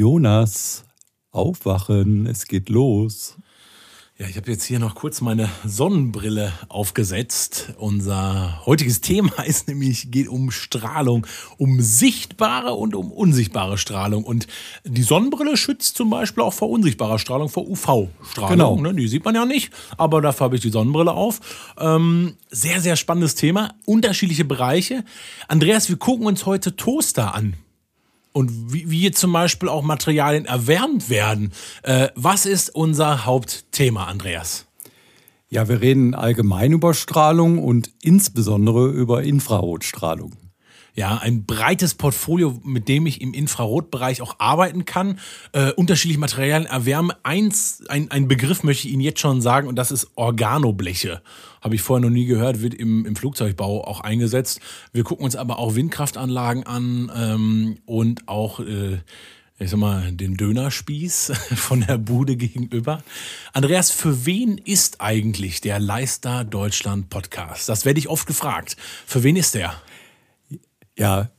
Jonas, 0.00 0.84
aufwachen, 1.30 2.24
es 2.24 2.46
geht 2.46 2.70
los. 2.70 3.36
Ja, 4.16 4.26
ich 4.28 4.38
habe 4.38 4.50
jetzt 4.50 4.64
hier 4.64 4.78
noch 4.78 4.94
kurz 4.94 5.20
meine 5.20 5.50
Sonnenbrille 5.62 6.54
aufgesetzt. 6.70 7.74
Unser 7.76 8.64
heutiges 8.64 9.02
Thema 9.02 9.42
ist 9.44 9.68
nämlich, 9.68 10.10
geht 10.10 10.28
um 10.28 10.52
Strahlung, 10.52 11.26
um 11.58 11.82
sichtbare 11.82 12.72
und 12.72 12.94
um 12.94 13.12
unsichtbare 13.12 13.76
Strahlung. 13.76 14.24
Und 14.24 14.46
die 14.84 15.02
Sonnenbrille 15.02 15.58
schützt 15.58 15.98
zum 15.98 16.08
Beispiel 16.08 16.44
auch 16.44 16.54
vor 16.54 16.70
unsichtbarer 16.70 17.18
Strahlung, 17.18 17.50
vor 17.50 17.68
UV-Strahlung. 17.68 18.48
Genau. 18.48 18.80
Ne? 18.80 18.94
Die 18.94 19.06
sieht 19.06 19.26
man 19.26 19.34
ja 19.34 19.44
nicht, 19.44 19.70
aber 19.98 20.22
dafür 20.22 20.46
habe 20.46 20.56
ich 20.56 20.62
die 20.62 20.70
Sonnenbrille 20.70 21.12
auf. 21.12 21.74
Ähm, 21.78 22.38
sehr, 22.48 22.80
sehr 22.80 22.96
spannendes 22.96 23.34
Thema, 23.34 23.74
unterschiedliche 23.84 24.46
Bereiche. 24.46 25.04
Andreas, 25.46 25.90
wir 25.90 25.98
gucken 25.98 26.24
uns 26.26 26.46
heute 26.46 26.74
Toaster 26.74 27.34
an 27.34 27.54
und 28.32 28.72
wie, 28.72 28.90
wie 28.90 29.10
zum 29.10 29.32
Beispiel 29.32 29.68
auch 29.68 29.82
Materialien 29.82 30.44
erwärmt 30.44 31.10
werden. 31.10 31.52
Äh, 31.82 32.08
was 32.14 32.46
ist 32.46 32.74
unser 32.74 33.24
Hauptthema, 33.24 34.04
Andreas? 34.04 34.66
Ja, 35.48 35.68
wir 35.68 35.80
reden 35.80 36.14
allgemein 36.14 36.72
über 36.72 36.94
Strahlung 36.94 37.58
und 37.58 37.90
insbesondere 38.02 38.88
über 38.88 39.24
Infrarotstrahlung. 39.24 40.36
Ja, 41.00 41.16
ein 41.16 41.46
breites 41.46 41.94
Portfolio, 41.94 42.60
mit 42.62 42.86
dem 42.86 43.06
ich 43.06 43.22
im 43.22 43.32
Infrarotbereich 43.32 44.20
auch 44.20 44.34
arbeiten 44.36 44.84
kann, 44.84 45.18
äh, 45.52 45.72
unterschiedliche 45.72 46.20
Materialien 46.20 46.66
erwärmen. 46.66 47.16
Eins, 47.22 47.82
ein, 47.88 48.10
ein 48.10 48.28
Begriff 48.28 48.64
möchte 48.64 48.86
ich 48.86 48.92
Ihnen 48.92 49.00
jetzt 49.00 49.18
schon 49.18 49.40
sagen 49.40 49.66
und 49.66 49.76
das 49.76 49.92
ist 49.92 50.08
Organobleche. 50.16 51.22
Habe 51.62 51.74
ich 51.74 51.80
vorher 51.80 52.06
noch 52.06 52.12
nie 52.12 52.26
gehört, 52.26 52.60
wird 52.60 52.74
im, 52.74 53.06
im 53.06 53.16
Flugzeugbau 53.16 53.82
auch 53.82 54.00
eingesetzt. 54.00 54.60
Wir 54.92 55.02
gucken 55.02 55.24
uns 55.24 55.36
aber 55.36 55.58
auch 55.58 55.74
Windkraftanlagen 55.74 56.66
an 56.66 57.10
ähm, 57.16 57.78
und 57.86 58.28
auch 58.28 58.60
äh, 58.60 58.98
ich 59.58 59.70
sag 59.70 59.78
mal, 59.78 60.12
den 60.12 60.36
Dönerspieß 60.36 61.32
von 61.54 61.80
der 61.80 61.96
Bude 61.96 62.36
gegenüber. 62.36 63.02
Andreas, 63.54 63.90
für 63.90 64.26
wen 64.26 64.58
ist 64.58 65.00
eigentlich 65.00 65.62
der 65.62 65.80
Leister 65.80 66.44
Deutschland 66.44 67.08
Podcast? 67.08 67.70
Das 67.70 67.86
werde 67.86 67.98
ich 67.98 68.08
oft 68.08 68.26
gefragt. 68.26 68.76
Für 69.06 69.22
wen 69.22 69.36
ist 69.36 69.54
der? 69.54 69.80
Ja, 70.98 71.30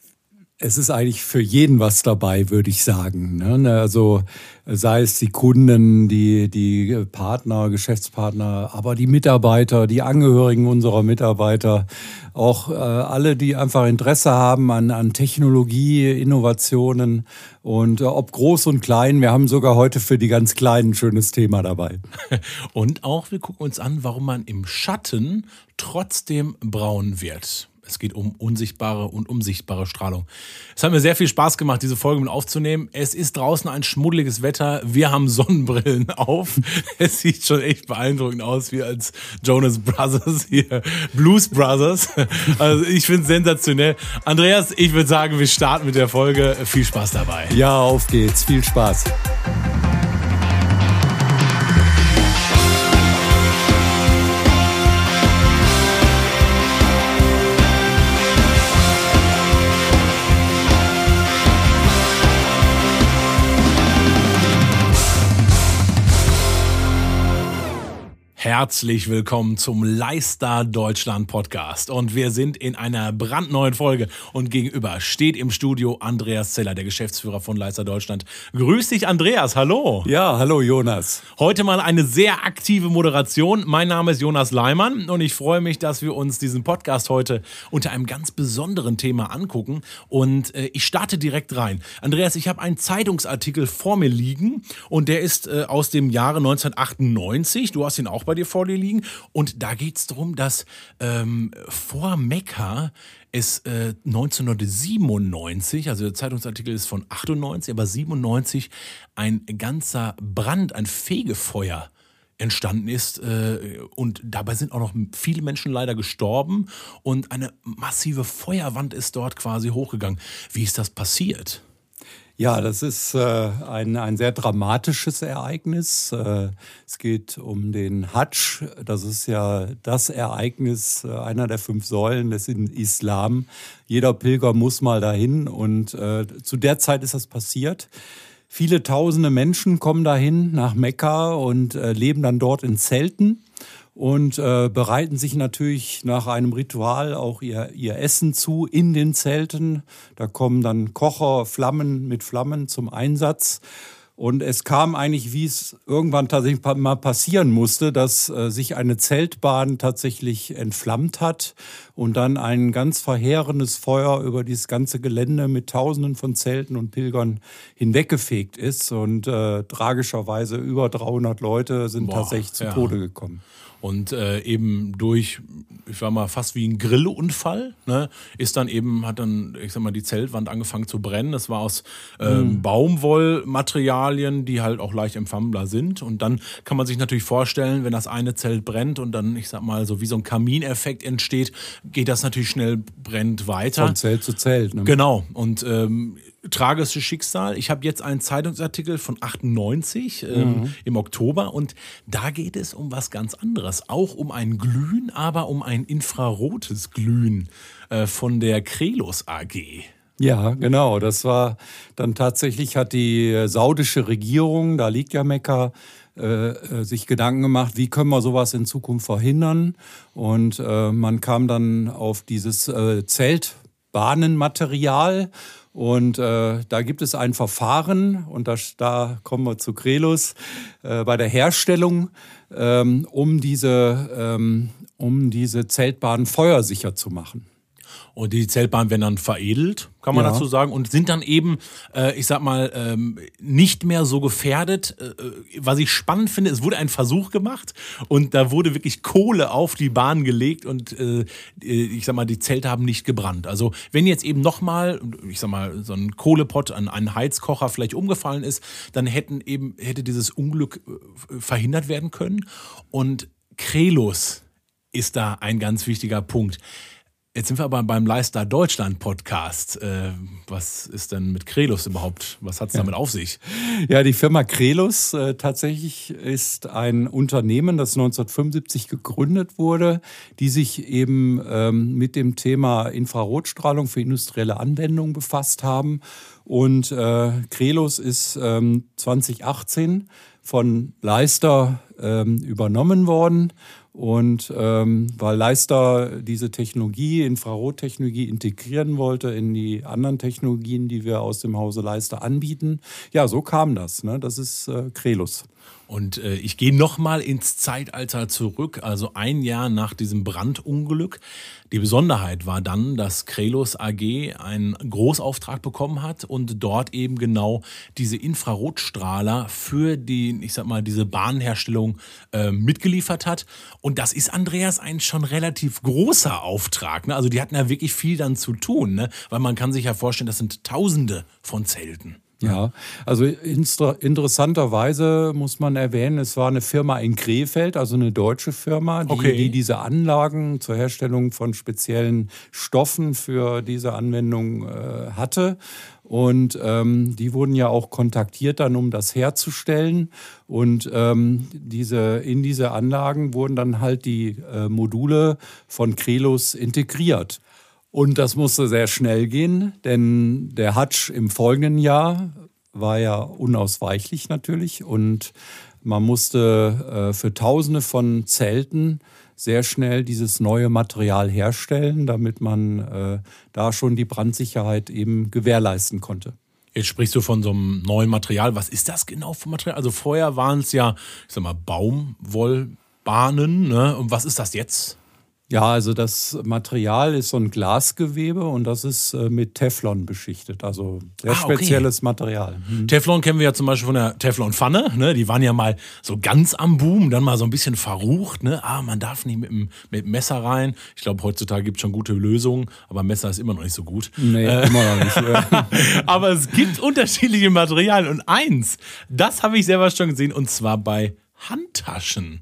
es 0.61 0.77
ist 0.77 0.91
eigentlich 0.91 1.23
für 1.23 1.41
jeden 1.41 1.80
was 1.80 2.03
dabei, 2.03 2.49
würde 2.52 2.69
ich 2.69 2.83
sagen. 2.83 3.38
Ne? 3.38 3.80
Also 3.80 4.21
sei 4.66 5.02
es 5.02 5.17
die 5.17 5.30
Kunden, 5.30 6.07
die, 6.07 6.49
die 6.49 7.03
Partner, 7.11 7.69
Geschäftspartner, 7.69 8.69
aber 8.73 8.94
die 8.94 9.07
Mitarbeiter, 9.07 9.88
die 9.88 10.03
Angehörigen 10.03 10.67
unserer 10.67 11.02
Mitarbeiter, 11.02 11.88
auch 12.33 12.69
äh, 12.69 12.75
alle, 12.75 13.35
die 13.35 13.55
einfach 13.55 13.88
Interesse 13.88 14.29
haben 14.29 14.72
an, 14.72 14.91
an 14.91 15.13
Technologie, 15.13 16.11
Innovationen 16.11 17.25
und 17.63 18.02
äh, 18.02 18.05
ob 18.05 18.31
groß 18.31 18.67
und 18.67 18.81
klein. 18.81 19.19
Wir 19.19 19.31
haben 19.31 19.47
sogar 19.47 19.75
heute 19.75 19.99
für 19.99 20.19
die 20.19 20.27
ganz 20.27 20.53
Kleinen 20.53 20.91
ein 20.91 20.94
schönes 20.94 21.31
Thema 21.31 21.63
dabei. 21.63 21.99
Und 22.73 23.03
auch 23.03 23.31
wir 23.31 23.39
gucken 23.39 23.66
uns 23.66 23.79
an, 23.79 24.03
warum 24.03 24.25
man 24.25 24.44
im 24.44 24.66
Schatten 24.66 25.47
trotzdem 25.77 26.55
braun 26.61 27.22
wird. 27.22 27.70
Es 27.92 28.00
geht 28.00 28.14
um 28.14 28.31
unsichtbare 28.38 29.08
und 29.09 29.28
unsichtbare 29.28 29.86
Strahlung. 29.86 30.25
Es 30.75 30.84
hat 30.84 30.92
mir 30.92 31.02
sehr 31.02 31.16
viel 31.16 31.28
Spaß 31.28 31.58
gemacht, 31.58 31.81
diese 31.81 31.95
Folge 31.97 32.22
mit 32.22 32.30
aufzunehmen. 32.30 32.89
Es 32.94 33.14
ist 33.14 33.36
draußen 33.36 33.70
ein 33.70 33.84
schmuddeliges 33.84 34.42
Wetter. 34.42 34.81
Wir 34.86 35.11
haben 35.11 35.28
Sonnenbrillen 35.28 36.09
auf. 36.16 36.59
Es 37.00 37.19
sieht 37.19 37.45
schon 37.45 37.62
echt 37.62 37.88
beeindruckend 37.88 38.42
aus, 38.42 38.72
wie 38.72 38.81
als 38.81 39.12
Jonas 39.44 39.80
Brothers 39.80 40.47
hier. 40.50 40.81
Blues 41.14 41.50
Brothers. 41.50 42.09
Also 42.59 42.86
ich 42.86 43.06
finde 43.06 43.23
es 43.23 43.28
sensationell. 43.28 43.95
Andreas, 44.23 44.73
ich 44.75 44.94
würde 44.94 45.09
sagen, 45.09 45.38
wir 45.38 45.47
starten 45.47 45.86
mit 45.86 45.95
der 45.95 46.08
Folge. 46.08 46.56
Viel 46.66 46.86
Spaß 46.86 47.12
dabei. 47.12 47.47
Ja, 47.53 47.78
auf 47.80 48.08
geht's. 48.08 48.45
Viel 48.45 48.64
Spaß. 48.64 49.03
Herzlich 68.51 69.09
willkommen 69.09 69.56
zum 69.56 69.85
Leister 69.85 70.66
Deutschland 70.66 71.28
Podcast. 71.28 71.89
Und 71.89 72.16
wir 72.16 72.31
sind 72.31 72.57
in 72.57 72.75
einer 72.75 73.13
brandneuen 73.13 73.73
Folge. 73.73 74.09
Und 74.34 74.51
gegenüber 74.51 75.00
steht 75.00 75.38
im 75.38 75.51
Studio 75.51 76.00
Andreas 76.01 76.51
Zeller, 76.51 76.75
der 76.75 76.84
Geschäftsführer 76.84 77.39
von 77.39 77.56
Leister 77.56 77.85
Deutschland. 77.85 78.25
Grüß 78.51 78.89
dich, 78.89 79.07
Andreas. 79.07 79.56
Hallo. 79.56 80.03
Ja, 80.06 80.38
hallo, 80.38 80.62
Jonas. 80.62 81.23
Heute 81.39 81.63
mal 81.63 81.79
eine 81.79 82.03
sehr 82.03 82.45
aktive 82.45 82.89
Moderation. 82.89 83.63
Mein 83.66 83.88
Name 83.88 84.12
ist 84.12 84.19
Jonas 84.19 84.51
Leimann 84.51 85.09
und 85.09 85.22
ich 85.22 85.33
freue 85.33 85.62
mich, 85.62 85.79
dass 85.79 86.01
wir 86.01 86.13
uns 86.13 86.38
diesen 86.38 86.66
Podcast 86.66 87.09
heute 87.09 87.44
unter 87.69 87.91
einem 87.91 88.06
ganz 88.06 88.31
besonderen 88.31 88.97
Thema 88.97 89.28
angucken. 89.28 89.81
Und 90.09 90.53
äh, 90.56 90.69
ich 90.73 90.85
starte 90.85 91.18
direkt 91.18 91.56
rein. 91.56 91.81
Andreas, 92.01 92.35
ich 92.35 92.50
habe 92.50 92.62
einen 92.62 92.75
Zeitungsartikel 92.75 93.66
vor 93.66 93.95
mir 93.95 94.09
liegen 94.09 94.63
und 94.89 95.07
der 95.07 95.22
ist 95.22 95.47
äh, 95.47 95.63
aus 95.69 95.89
dem 95.89 96.09
Jahre 96.09 96.39
1998. 96.39 97.72
Du 97.72 97.85
hast 97.85 97.97
ihn 97.97 98.07
auch 98.07 98.25
bei 98.25 98.31
bei 98.31 98.35
dir 98.41 98.46
vor 98.46 98.66
dir 98.66 98.78
liegen. 98.78 99.03
Und 99.31 99.62
da 99.63 99.74
geht 99.75 99.97
es 99.97 100.07
darum, 100.07 100.35
dass 100.35 100.66
ähm, 101.00 101.52
vor 101.69 102.18
Mekka 102.18 102.91
es 103.31 103.59
äh, 103.59 103.94
1997, 104.06 105.90
also 105.90 106.03
der 106.06 106.13
Zeitungsartikel 106.13 106.74
ist 106.74 106.88
von 106.88 107.06
98, 107.09 107.74
aber 107.74 107.85
97 107.85 108.69
ein 109.16 109.46
ganzer 109.57 110.16
Brand, 110.22 110.75
ein 110.75 110.85
Fegefeuer 110.85 111.90
entstanden 112.38 112.88
ist. 112.88 113.19
Äh, 113.19 113.80
und 113.96 114.22
dabei 114.24 114.56
sind 114.56 114.72
auch 114.72 114.80
noch 114.80 114.94
viele 115.13 115.41
Menschen 115.41 115.72
leider 115.72 115.96
gestorben 115.96 116.68
und 117.03 117.31
eine 117.31 117.53
massive 117.63 118.24
Feuerwand 118.24 118.94
ist 118.94 119.16
dort 119.16 119.35
quasi 119.35 119.69
hochgegangen. 119.69 120.19
Wie 120.51 120.63
ist 120.63 120.78
das 120.78 120.90
passiert? 120.90 121.62
Ja, 122.41 122.59
das 122.59 122.81
ist 122.81 123.13
äh, 123.13 123.50
ein, 123.69 123.96
ein 123.97 124.18
sehr 124.18 124.31
dramatisches 124.31 125.22
Ereignis. 125.22 126.12
Äh, 126.12 126.50
es 126.88 126.97
geht 126.97 127.38
um 127.38 127.72
den 127.72 128.16
Hadsch. 128.16 128.63
Das 128.84 129.03
ist 129.03 129.28
ja 129.28 129.68
das 129.84 130.09
Ereignis, 130.09 131.03
äh, 131.03 131.16
einer 131.16 131.46
der 131.46 131.59
fünf 131.59 131.85
Säulen 131.85 132.31
des 132.31 132.47
Islam. 132.47 133.46
Jeder 133.85 134.16
Pilger 134.16 134.53
muss 134.53 134.81
mal 134.81 135.00
dahin. 135.01 135.47
Und 135.47 135.94
äh, 135.94 136.25
zu 136.41 136.57
der 136.57 136.80
Zeit 136.80 137.03
ist 137.03 137.13
das 137.13 137.28
passiert. 137.28 137.90
Viele 138.47 138.81
tausende 138.81 139.30
Menschen 139.30 139.78
kommen 139.78 140.03
dahin 140.03 140.51
nach 140.51 140.74
Mekka 140.74 141.34
und 141.34 141.75
äh, 141.75 141.94
leben 141.94 142.24
dann 142.24 142.40
dort 142.40 142.63
in 142.63 142.75
Zelten 142.75 143.44
und 143.94 144.40
äh, 144.40 144.69
bereiten 144.69 145.18
sich 145.18 145.35
natürlich 145.35 146.06
nach 146.06 146.28
einem 146.28 146.53
Ritual 146.53 147.13
auch 147.13 147.41
ihr, 147.41 147.72
ihr 147.74 147.97
Essen 147.97 148.34
zu 148.34 148.66
in 148.66 148.94
den 148.94 149.13
Zelten. 149.13 149.84
Da 150.16 150.28
kommen 150.28 150.62
dann 150.62 150.94
Kocher, 150.94 151.46
Flammen 151.46 152.07
mit 152.07 152.24
Flammen 152.24 152.68
zum 152.68 152.91
Einsatz. 152.91 153.59
Und 154.16 154.44
es 154.44 154.63
kam 154.63 154.94
eigentlich, 154.94 155.34
wie 155.34 155.46
es 155.46 155.75
irgendwann 155.88 156.28
tatsächlich 156.28 156.63
mal 156.75 156.96
passieren 156.96 157.50
musste, 157.50 157.91
dass 157.91 158.30
äh, 158.30 158.51
sich 158.51 158.78
eine 158.78 158.96
Zeltbahn 158.97 159.80
tatsächlich 159.80 160.56
entflammt 160.56 161.22
hat 161.22 161.56
und 161.96 162.16
dann 162.18 162.38
ein 162.38 162.72
ganz 162.72 163.01
verheerendes 163.01 163.78
Feuer 163.78 164.22
über 164.22 164.44
dieses 164.44 164.68
ganze 164.68 165.00
Gelände 165.00 165.47
mit 165.47 165.72
Tausenden 165.72 166.16
von 166.16 166.35
Zelten 166.35 166.78
und 166.78 166.91
Pilgern 166.91 167.40
hinweggefegt 167.74 168.57
ist. 168.57 168.91
Und 168.91 169.25
äh, 169.25 169.63
tragischerweise 169.63 170.56
über 170.57 170.90
300 170.90 171.41
Leute 171.41 171.90
sind 171.90 172.06
Boah, 172.06 172.18
tatsächlich 172.18 172.53
zu 172.53 172.66
ja. 172.66 172.74
Tode 172.74 173.00
gekommen. 173.00 173.41
Und 173.81 174.12
äh, 174.12 174.40
eben 174.42 174.97
durch, 174.97 175.42
ich 175.88 175.97
sag 175.97 176.12
mal, 176.12 176.28
fast 176.28 176.53
wie 176.56 176.68
ein 176.68 176.78
Grillunfall, 176.78 177.74
ne, 177.88 178.09
ist 178.38 178.56
dann 178.56 178.68
eben, 178.68 179.06
hat 179.08 179.19
dann, 179.19 179.58
ich 179.62 179.74
sag 179.74 179.81
mal, 179.81 179.92
die 179.92 180.03
Zeltwand 180.03 180.50
angefangen 180.50 180.88
zu 180.88 181.02
brennen. 181.02 181.31
Das 181.31 181.50
war 181.50 181.59
aus 181.59 181.84
ähm, 182.19 182.38
mhm. 182.38 182.62
Baumwollmaterialien, 182.62 184.46
die 184.46 184.62
halt 184.62 184.80
auch 184.80 184.94
leicht 184.94 185.16
empfangbar 185.16 185.66
sind. 185.66 186.04
Und 186.04 186.22
dann 186.22 186.39
kann 186.63 186.78
man 186.78 186.86
sich 186.86 186.98
natürlich 186.98 187.24
vorstellen, 187.24 187.83
wenn 187.83 187.92
das 187.92 188.06
eine 188.06 188.36
Zelt 188.36 188.66
brennt 188.66 189.00
und 189.00 189.12
dann, 189.12 189.36
ich 189.36 189.50
sag 189.50 189.63
mal, 189.63 189.86
so 189.86 190.00
wie 190.00 190.06
so 190.06 190.16
ein 190.16 190.24
Kamineffekt 190.24 191.04
entsteht, 191.04 191.51
geht 191.84 192.07
das 192.07 192.22
natürlich 192.22 192.50
schnell 192.51 192.84
brennt 193.03 193.48
weiter. 193.48 193.86
Von 193.86 193.95
Zelt 193.95 194.24
zu 194.24 194.33
Zelt. 194.33 194.74
Ne? 194.74 194.83
Genau. 194.83 195.24
Und 195.33 195.63
ähm, 195.63 196.18
tragisches 196.50 197.03
Schicksal. 197.03 197.57
Ich 197.57 197.69
habe 197.69 197.86
jetzt 197.86 198.01
einen 198.01 198.19
Zeitungsartikel 198.19 198.98
von 198.98 199.18
98 199.19 200.24
ähm, 200.24 200.62
mhm. 200.62 200.74
im 200.86 200.95
Oktober 200.95 201.53
und 201.53 201.75
da 202.07 202.31
geht 202.31 202.56
es 202.56 202.74
um 202.74 202.92
was 202.92 203.12
ganz 203.12 203.33
anderes. 203.33 203.89
Auch 203.89 204.15
um 204.15 204.31
ein 204.31 204.57
Glühen, 204.57 205.12
aber 205.13 205.48
um 205.50 205.62
ein 205.63 205.83
infrarotes 205.83 206.92
Glühen 206.92 207.50
äh, 207.89 208.07
von 208.07 208.39
der 208.39 208.62
Krelos 208.62 209.27
AG. 209.27 209.83
Ja, 210.19 210.51
genau. 210.51 211.00
Das 211.00 211.25
war 211.25 211.57
dann 211.95 212.13
tatsächlich 212.13 212.77
hat 212.77 212.94
die 212.94 213.45
saudische 213.48 214.07
Regierung, 214.07 214.77
da 214.77 214.88
liegt 214.88 215.13
ja 215.13 215.24
Mekka, 215.24 215.74
äh, 216.18 216.50
äh, 216.50 216.84
sich 216.84 217.08
Gedanken 217.08 217.42
gemacht, 217.42 217.78
wie 217.78 217.90
können 217.90 218.10
wir 218.10 218.22
sowas 218.22 218.54
in 218.54 218.66
Zukunft 218.66 219.06
verhindern. 219.06 219.75
Und 220.13 220.60
äh, 220.60 220.92
man 220.92 221.22
kam 221.22 221.48
dann 221.48 221.88
auf 221.88 222.24
dieses 222.24 222.68
äh, 222.68 223.06
Zeltbahnenmaterial 223.06 225.31
Und 225.74 226.19
äh, 226.19 226.60
da 226.68 226.81
gibt 226.81 227.02
es 227.02 227.16
ein 227.16 227.34
Verfahren, 227.34 228.25
und 228.25 228.48
da, 228.48 228.56
da 228.78 229.19
kommen 229.24 229.46
wir 229.46 229.58
zu 229.58 229.74
Krelus, 229.74 230.34
äh, 230.84 231.04
bei 231.06 231.16
der 231.16 231.30
Herstellung, 231.30 232.10
ähm, 232.54 233.08
um, 233.10 233.40
diese, 233.40 234.10
ähm, 234.18 234.69
um 234.98 235.30
diese 235.30 235.68
Zeltbahn 235.68 236.25
feuersicher 236.25 236.96
zu 236.96 237.10
machen. 237.10 237.46
Und 238.13 238.34
die 238.34 238.48
Zeltbahnen 238.48 238.90
werden 238.90 239.02
dann 239.02 239.18
veredelt, 239.18 239.90
kann 240.02 240.16
man 240.16 240.25
ja. 240.25 240.31
dazu 240.31 240.46
sagen, 240.46 240.72
und 240.72 240.92
sind 240.92 241.10
dann 241.10 241.22
eben, 241.22 241.58
äh, 241.96 242.18
ich 242.18 242.28
sag 242.28 242.42
mal, 242.42 242.72
ähm, 242.74 243.19
nicht 243.40 243.86
mehr 243.86 244.06
so 244.06 244.19
gefährdet. 244.19 244.96
Äh, 245.00 245.06
äh, 245.06 245.34
was 245.60 245.80
ich 245.80 245.90
spannend 245.90 246.30
finde, 246.30 246.52
es 246.52 246.62
wurde 246.62 246.78
ein 246.78 246.90
Versuch 246.90 247.31
gemacht 247.31 247.74
und 248.10 248.34
da 248.34 248.52
wurde 248.52 248.74
wirklich 248.74 249.02
Kohle 249.02 249.52
auf 249.52 249.75
die 249.75 249.90
Bahn 249.90 250.24
gelegt 250.24 250.66
und 250.66 250.98
äh, 251.00 251.25
ich 251.62 252.06
sag 252.06 252.16
mal, 252.16 252.25
die 252.25 252.40
Zelte 252.40 252.69
haben 252.69 252.84
nicht 252.84 253.06
gebrannt. 253.06 253.48
Also 253.48 253.74
wenn 253.92 254.08
jetzt 254.08 254.25
eben 254.25 254.42
nochmal, 254.42 255.00
ich 255.30 255.40
sag 255.40 255.50
mal, 255.50 255.84
so 255.84 255.94
ein 255.94 256.16
Kohlepott 256.16 256.72
an 256.72 256.90
einen 256.90 257.16
Heizkocher 257.16 257.69
vielleicht 257.69 257.94
umgefallen 257.94 258.44
ist, 258.44 258.63
dann 258.92 259.06
hätten 259.06 259.42
eben, 259.42 259.75
hätte 259.78 260.04
dieses 260.04 260.30
Unglück 260.30 260.81
äh, 260.88 261.40
verhindert 261.40 261.88
werden 261.88 262.12
können. 262.12 262.46
Und 262.90 263.28
Krelus 263.58 264.44
ist 264.92 265.16
da 265.16 265.36
ein 265.36 265.60
ganz 265.60 265.88
wichtiger 265.88 266.22
Punkt. 266.22 266.58
Jetzt 267.33 267.48
sind 267.48 267.60
wir 267.60 267.63
aber 267.63 267.81
beim 267.83 268.06
Leister 268.06 268.45
Deutschland 268.45 269.00
Podcast. 269.00 269.81
Äh, 269.81 270.12
was 270.48 270.86
ist 270.86 271.13
denn 271.13 271.31
mit 271.31 271.45
Krelus 271.45 271.86
überhaupt? 271.86 272.38
Was 272.42 272.60
hat 272.60 272.72
es 272.72 272.74
damit 272.74 272.94
auf 272.94 273.10
sich? 273.10 273.39
Ja, 273.88 274.04
die 274.04 274.12
Firma 274.12 274.44
Krelus 274.44 275.13
äh, 275.13 275.36
tatsächlich 275.36 276.10
ist 276.10 276.68
ein 276.68 277.07
Unternehmen, 277.07 277.78
das 277.78 277.94
1975 277.94 278.89
gegründet 278.89 279.57
wurde, 279.57 280.01
die 280.39 280.50
sich 280.50 280.89
eben 280.89 281.42
ähm, 281.48 281.94
mit 281.94 282.18
dem 282.18 282.36
Thema 282.36 282.89
Infrarotstrahlung 282.89 283.88
für 283.88 284.01
industrielle 284.01 284.60
Anwendungen 284.60 285.13
befasst 285.13 285.63
haben. 285.63 286.01
Und 286.43 286.91
äh, 286.91 287.31
Krelus 287.49 287.99
ist 287.99 288.38
ähm, 288.41 288.85
2018 288.95 290.09
von 290.41 290.93
Leister 291.01 291.79
ähm, 291.99 292.38
übernommen 292.38 293.07
worden 293.07 293.53
und 293.93 294.53
ähm, 294.55 295.07
weil 295.17 295.35
Leister 295.35 296.21
diese 296.21 296.49
Technologie, 296.49 297.23
Infrarottechnologie 297.23 298.29
integrieren 298.29 298.97
wollte 298.97 299.31
in 299.31 299.53
die 299.53 299.83
anderen 299.83 300.17
Technologien, 300.17 300.88
die 300.88 301.03
wir 301.03 301.21
aus 301.21 301.39
dem 301.39 301.57
Hause 301.57 301.81
Leister 301.81 302.23
anbieten, 302.23 302.79
ja, 303.11 303.27
so 303.27 303.41
kam 303.41 303.75
das. 303.75 304.03
Ne? 304.03 304.19
Das 304.19 304.38
ist 304.38 304.67
äh, 304.69 304.89
Krelus. 304.93 305.43
Und 305.92 306.18
äh, 306.19 306.36
ich 306.36 306.56
gehe 306.56 306.74
nochmal 306.74 307.19
ins 307.19 307.58
Zeitalter 307.58 308.30
zurück, 308.30 308.80
also 308.81 309.12
ein 309.13 309.42
Jahr 309.42 309.68
nach 309.68 309.94
diesem 309.94 310.24
Brandunglück. 310.24 311.19
Die 311.74 311.80
Besonderheit 311.80 312.46
war 312.46 312.62
dann, 312.62 312.96
dass 312.96 313.25
Krelos 313.25 313.78
AG 313.78 314.36
einen 314.38 314.74
Großauftrag 314.74 315.62
bekommen 315.62 316.02
hat 316.02 316.24
und 316.24 316.63
dort 316.63 316.94
eben 316.94 317.18
genau 317.18 317.62
diese 317.98 318.16
Infrarotstrahler 318.16 319.50
für 319.50 319.98
die, 319.98 320.40
ich 320.42 320.54
sag 320.54 320.66
mal, 320.66 320.81
diese 320.81 321.06
Bahnherstellung 321.06 321.98
äh, 322.31 322.52
mitgeliefert 322.52 323.25
hat. 323.25 323.46
Und 323.81 324.00
das 324.00 324.13
ist 324.13 324.34
Andreas 324.34 324.80
ein 324.80 325.02
schon 325.02 325.25
relativ 325.25 325.81
großer 325.81 326.42
Auftrag. 326.42 327.08
Ne? 327.08 327.16
Also 327.18 327.28
die 327.28 327.42
hatten 327.42 327.56
ja 327.56 327.68
wirklich 327.68 327.94
viel 327.94 328.16
dann 328.16 328.38
zu 328.38 328.54
tun, 328.54 328.96
ne? 328.96 329.10
weil 329.30 329.40
man 329.40 329.56
kann 329.56 329.74
sich 329.74 329.84
ja 329.84 329.94
vorstellen, 329.94 330.28
das 330.28 330.38
sind 330.38 330.63
Tausende 330.63 331.25
von 331.42 331.66
Zelten. 331.66 332.22
Ja, 332.41 332.71
also 333.05 333.25
interessanterweise 333.25 335.31
muss 335.35 335.59
man 335.59 335.75
erwähnen, 335.75 336.17
es 336.17 336.35
war 336.38 336.47
eine 336.47 336.61
Firma 336.61 336.97
in 336.97 337.15
Krefeld, 337.15 337.77
also 337.77 337.93
eine 337.93 338.11
deutsche 338.11 338.51
Firma, 338.51 339.03
die, 339.03 339.13
okay. 339.13 339.38
die 339.38 339.51
diese 339.51 339.77
Anlagen 339.77 340.59
zur 340.59 340.75
Herstellung 340.75 341.31
von 341.31 341.53
speziellen 341.53 342.31
Stoffen 342.49 343.13
für 343.13 343.61
diese 343.61 343.93
Anwendung 343.93 344.67
äh, 344.67 345.11
hatte. 345.11 345.57
Und 346.03 346.57
ähm, 346.61 347.15
die 347.15 347.31
wurden 347.31 347.53
ja 347.53 347.67
auch 347.67 347.91
kontaktiert 347.91 348.59
dann, 348.59 348.75
um 348.75 348.89
das 348.89 349.13
herzustellen. 349.13 350.09
Und 350.47 350.89
ähm, 350.91 351.47
diese, 351.53 352.17
in 352.17 352.41
diese 352.41 352.71
Anlagen 352.71 353.35
wurden 353.35 353.55
dann 353.55 353.79
halt 353.79 354.05
die 354.05 354.38
äh, 354.51 354.67
Module 354.67 355.38
von 355.67 355.95
Krelus 355.95 356.55
integriert. 356.55 357.39
Und 357.91 358.17
das 358.17 358.35
musste 358.35 358.67
sehr 358.67 358.88
schnell 358.88 359.27
gehen, 359.27 359.73
denn 359.83 360.49
der 360.53 360.75
Hatsch 360.75 361.09
im 361.09 361.29
folgenden 361.29 361.77
Jahr 361.77 362.31
war 362.71 362.99
ja 362.99 363.17
unausweichlich 363.17 364.29
natürlich 364.29 364.83
und 364.83 365.33
man 365.83 366.03
musste 366.03 367.09
äh, 367.09 367.13
für 367.13 367.33
Tausende 367.33 367.81
von 367.81 368.25
Zelten 368.27 368.99
sehr 369.35 369.63
schnell 369.63 370.03
dieses 370.03 370.39
neue 370.39 370.69
Material 370.69 371.29
herstellen, 371.29 372.05
damit 372.05 372.39
man 372.39 372.79
äh, 372.79 373.19
da 373.51 373.73
schon 373.73 373.95
die 373.95 374.05
Brandsicherheit 374.05 374.89
eben 374.89 375.31
gewährleisten 375.31 375.99
konnte. 375.99 376.33
Jetzt 376.73 376.88
sprichst 376.88 377.15
du 377.15 377.21
von 377.21 377.43
so 377.43 377.49
einem 377.49 377.81
neuen 377.81 378.09
Material. 378.09 378.55
Was 378.55 378.69
ist 378.69 378.88
das 378.88 379.05
genau 379.05 379.33
für 379.33 379.49
Material? 379.49 379.75
Also 379.75 379.91
vorher 379.91 380.38
waren 380.38 380.59
es 380.59 380.71
ja, 380.71 380.95
ich 381.27 381.33
sag 381.33 381.43
mal, 381.43 381.53
Baumwollbahnen. 381.53 383.67
Ne? 383.67 383.97
Und 383.97 384.11
was 384.11 384.23
ist 384.23 384.39
das 384.39 384.53
jetzt? 384.53 384.97
Ja, 385.51 385.63
also 385.63 385.94
das 385.94 386.39
Material 386.45 387.13
ist 387.13 387.27
so 387.27 387.38
ein 387.38 387.51
Glasgewebe 387.51 388.42
und 388.45 388.63
das 388.63 388.86
ist 388.86 389.13
äh, 389.13 389.30
mit 389.30 389.56
Teflon 389.56 390.06
beschichtet. 390.06 390.63
Also 390.63 391.00
sehr 391.21 391.31
ah, 391.31 391.44
okay. 391.44 391.56
spezielles 391.56 392.01
Material. 392.01 392.57
Mhm. 392.69 392.88
Teflon 392.88 393.19
kennen 393.19 393.38
wir 393.38 393.44
ja 393.44 393.53
zum 393.53 393.65
Beispiel 393.65 393.88
von 393.88 393.95
der 393.95 394.18
Teflonpfanne. 394.18 394.94
Ne? 394.95 395.13
Die 395.13 395.27
waren 395.27 395.44
ja 395.44 395.51
mal 395.51 395.75
so 396.01 396.18
ganz 396.18 396.53
am 396.53 396.77
Boom, 396.77 397.09
dann 397.09 397.25
mal 397.25 397.36
so 397.36 397.44
ein 397.44 397.50
bisschen 397.50 397.75
verrucht. 397.75 398.44
Ne? 398.44 398.63
Ah, 398.63 398.81
man 398.81 399.01
darf 399.01 399.25
nicht 399.25 399.39
mit 399.39 399.50
dem, 399.50 399.68
mit 399.89 400.06
dem 400.06 400.12
Messer 400.12 400.42
rein. 400.42 400.74
Ich 400.95 401.01
glaube, 401.01 401.21
heutzutage 401.24 401.63
gibt 401.63 401.75
es 401.77 401.81
schon 401.81 401.92
gute 401.92 402.13
Lösungen, 402.13 402.68
aber 402.88 403.03
Messer 403.03 403.30
ist 403.30 403.39
immer 403.39 403.53
noch 403.53 403.63
nicht 403.63 403.74
so 403.74 403.83
gut. 403.83 404.09
Nee, 404.15 404.45
äh, 404.45 404.68
immer 404.68 404.95
noch 404.95 405.03
nicht. 405.03 405.18
aber 406.06 406.30
es 406.30 406.50
gibt 406.50 406.80
unterschiedliche 406.80 407.50
Materialien 407.50 408.09
und 408.09 408.21
eins, 408.25 408.77
das 409.09 409.44
habe 409.44 409.57
ich 409.57 409.65
selber 409.65 409.92
schon 409.92 410.12
gesehen 410.12 410.31
und 410.31 410.50
zwar 410.50 410.77
bei 410.77 411.13
Handtaschen. 411.49 412.41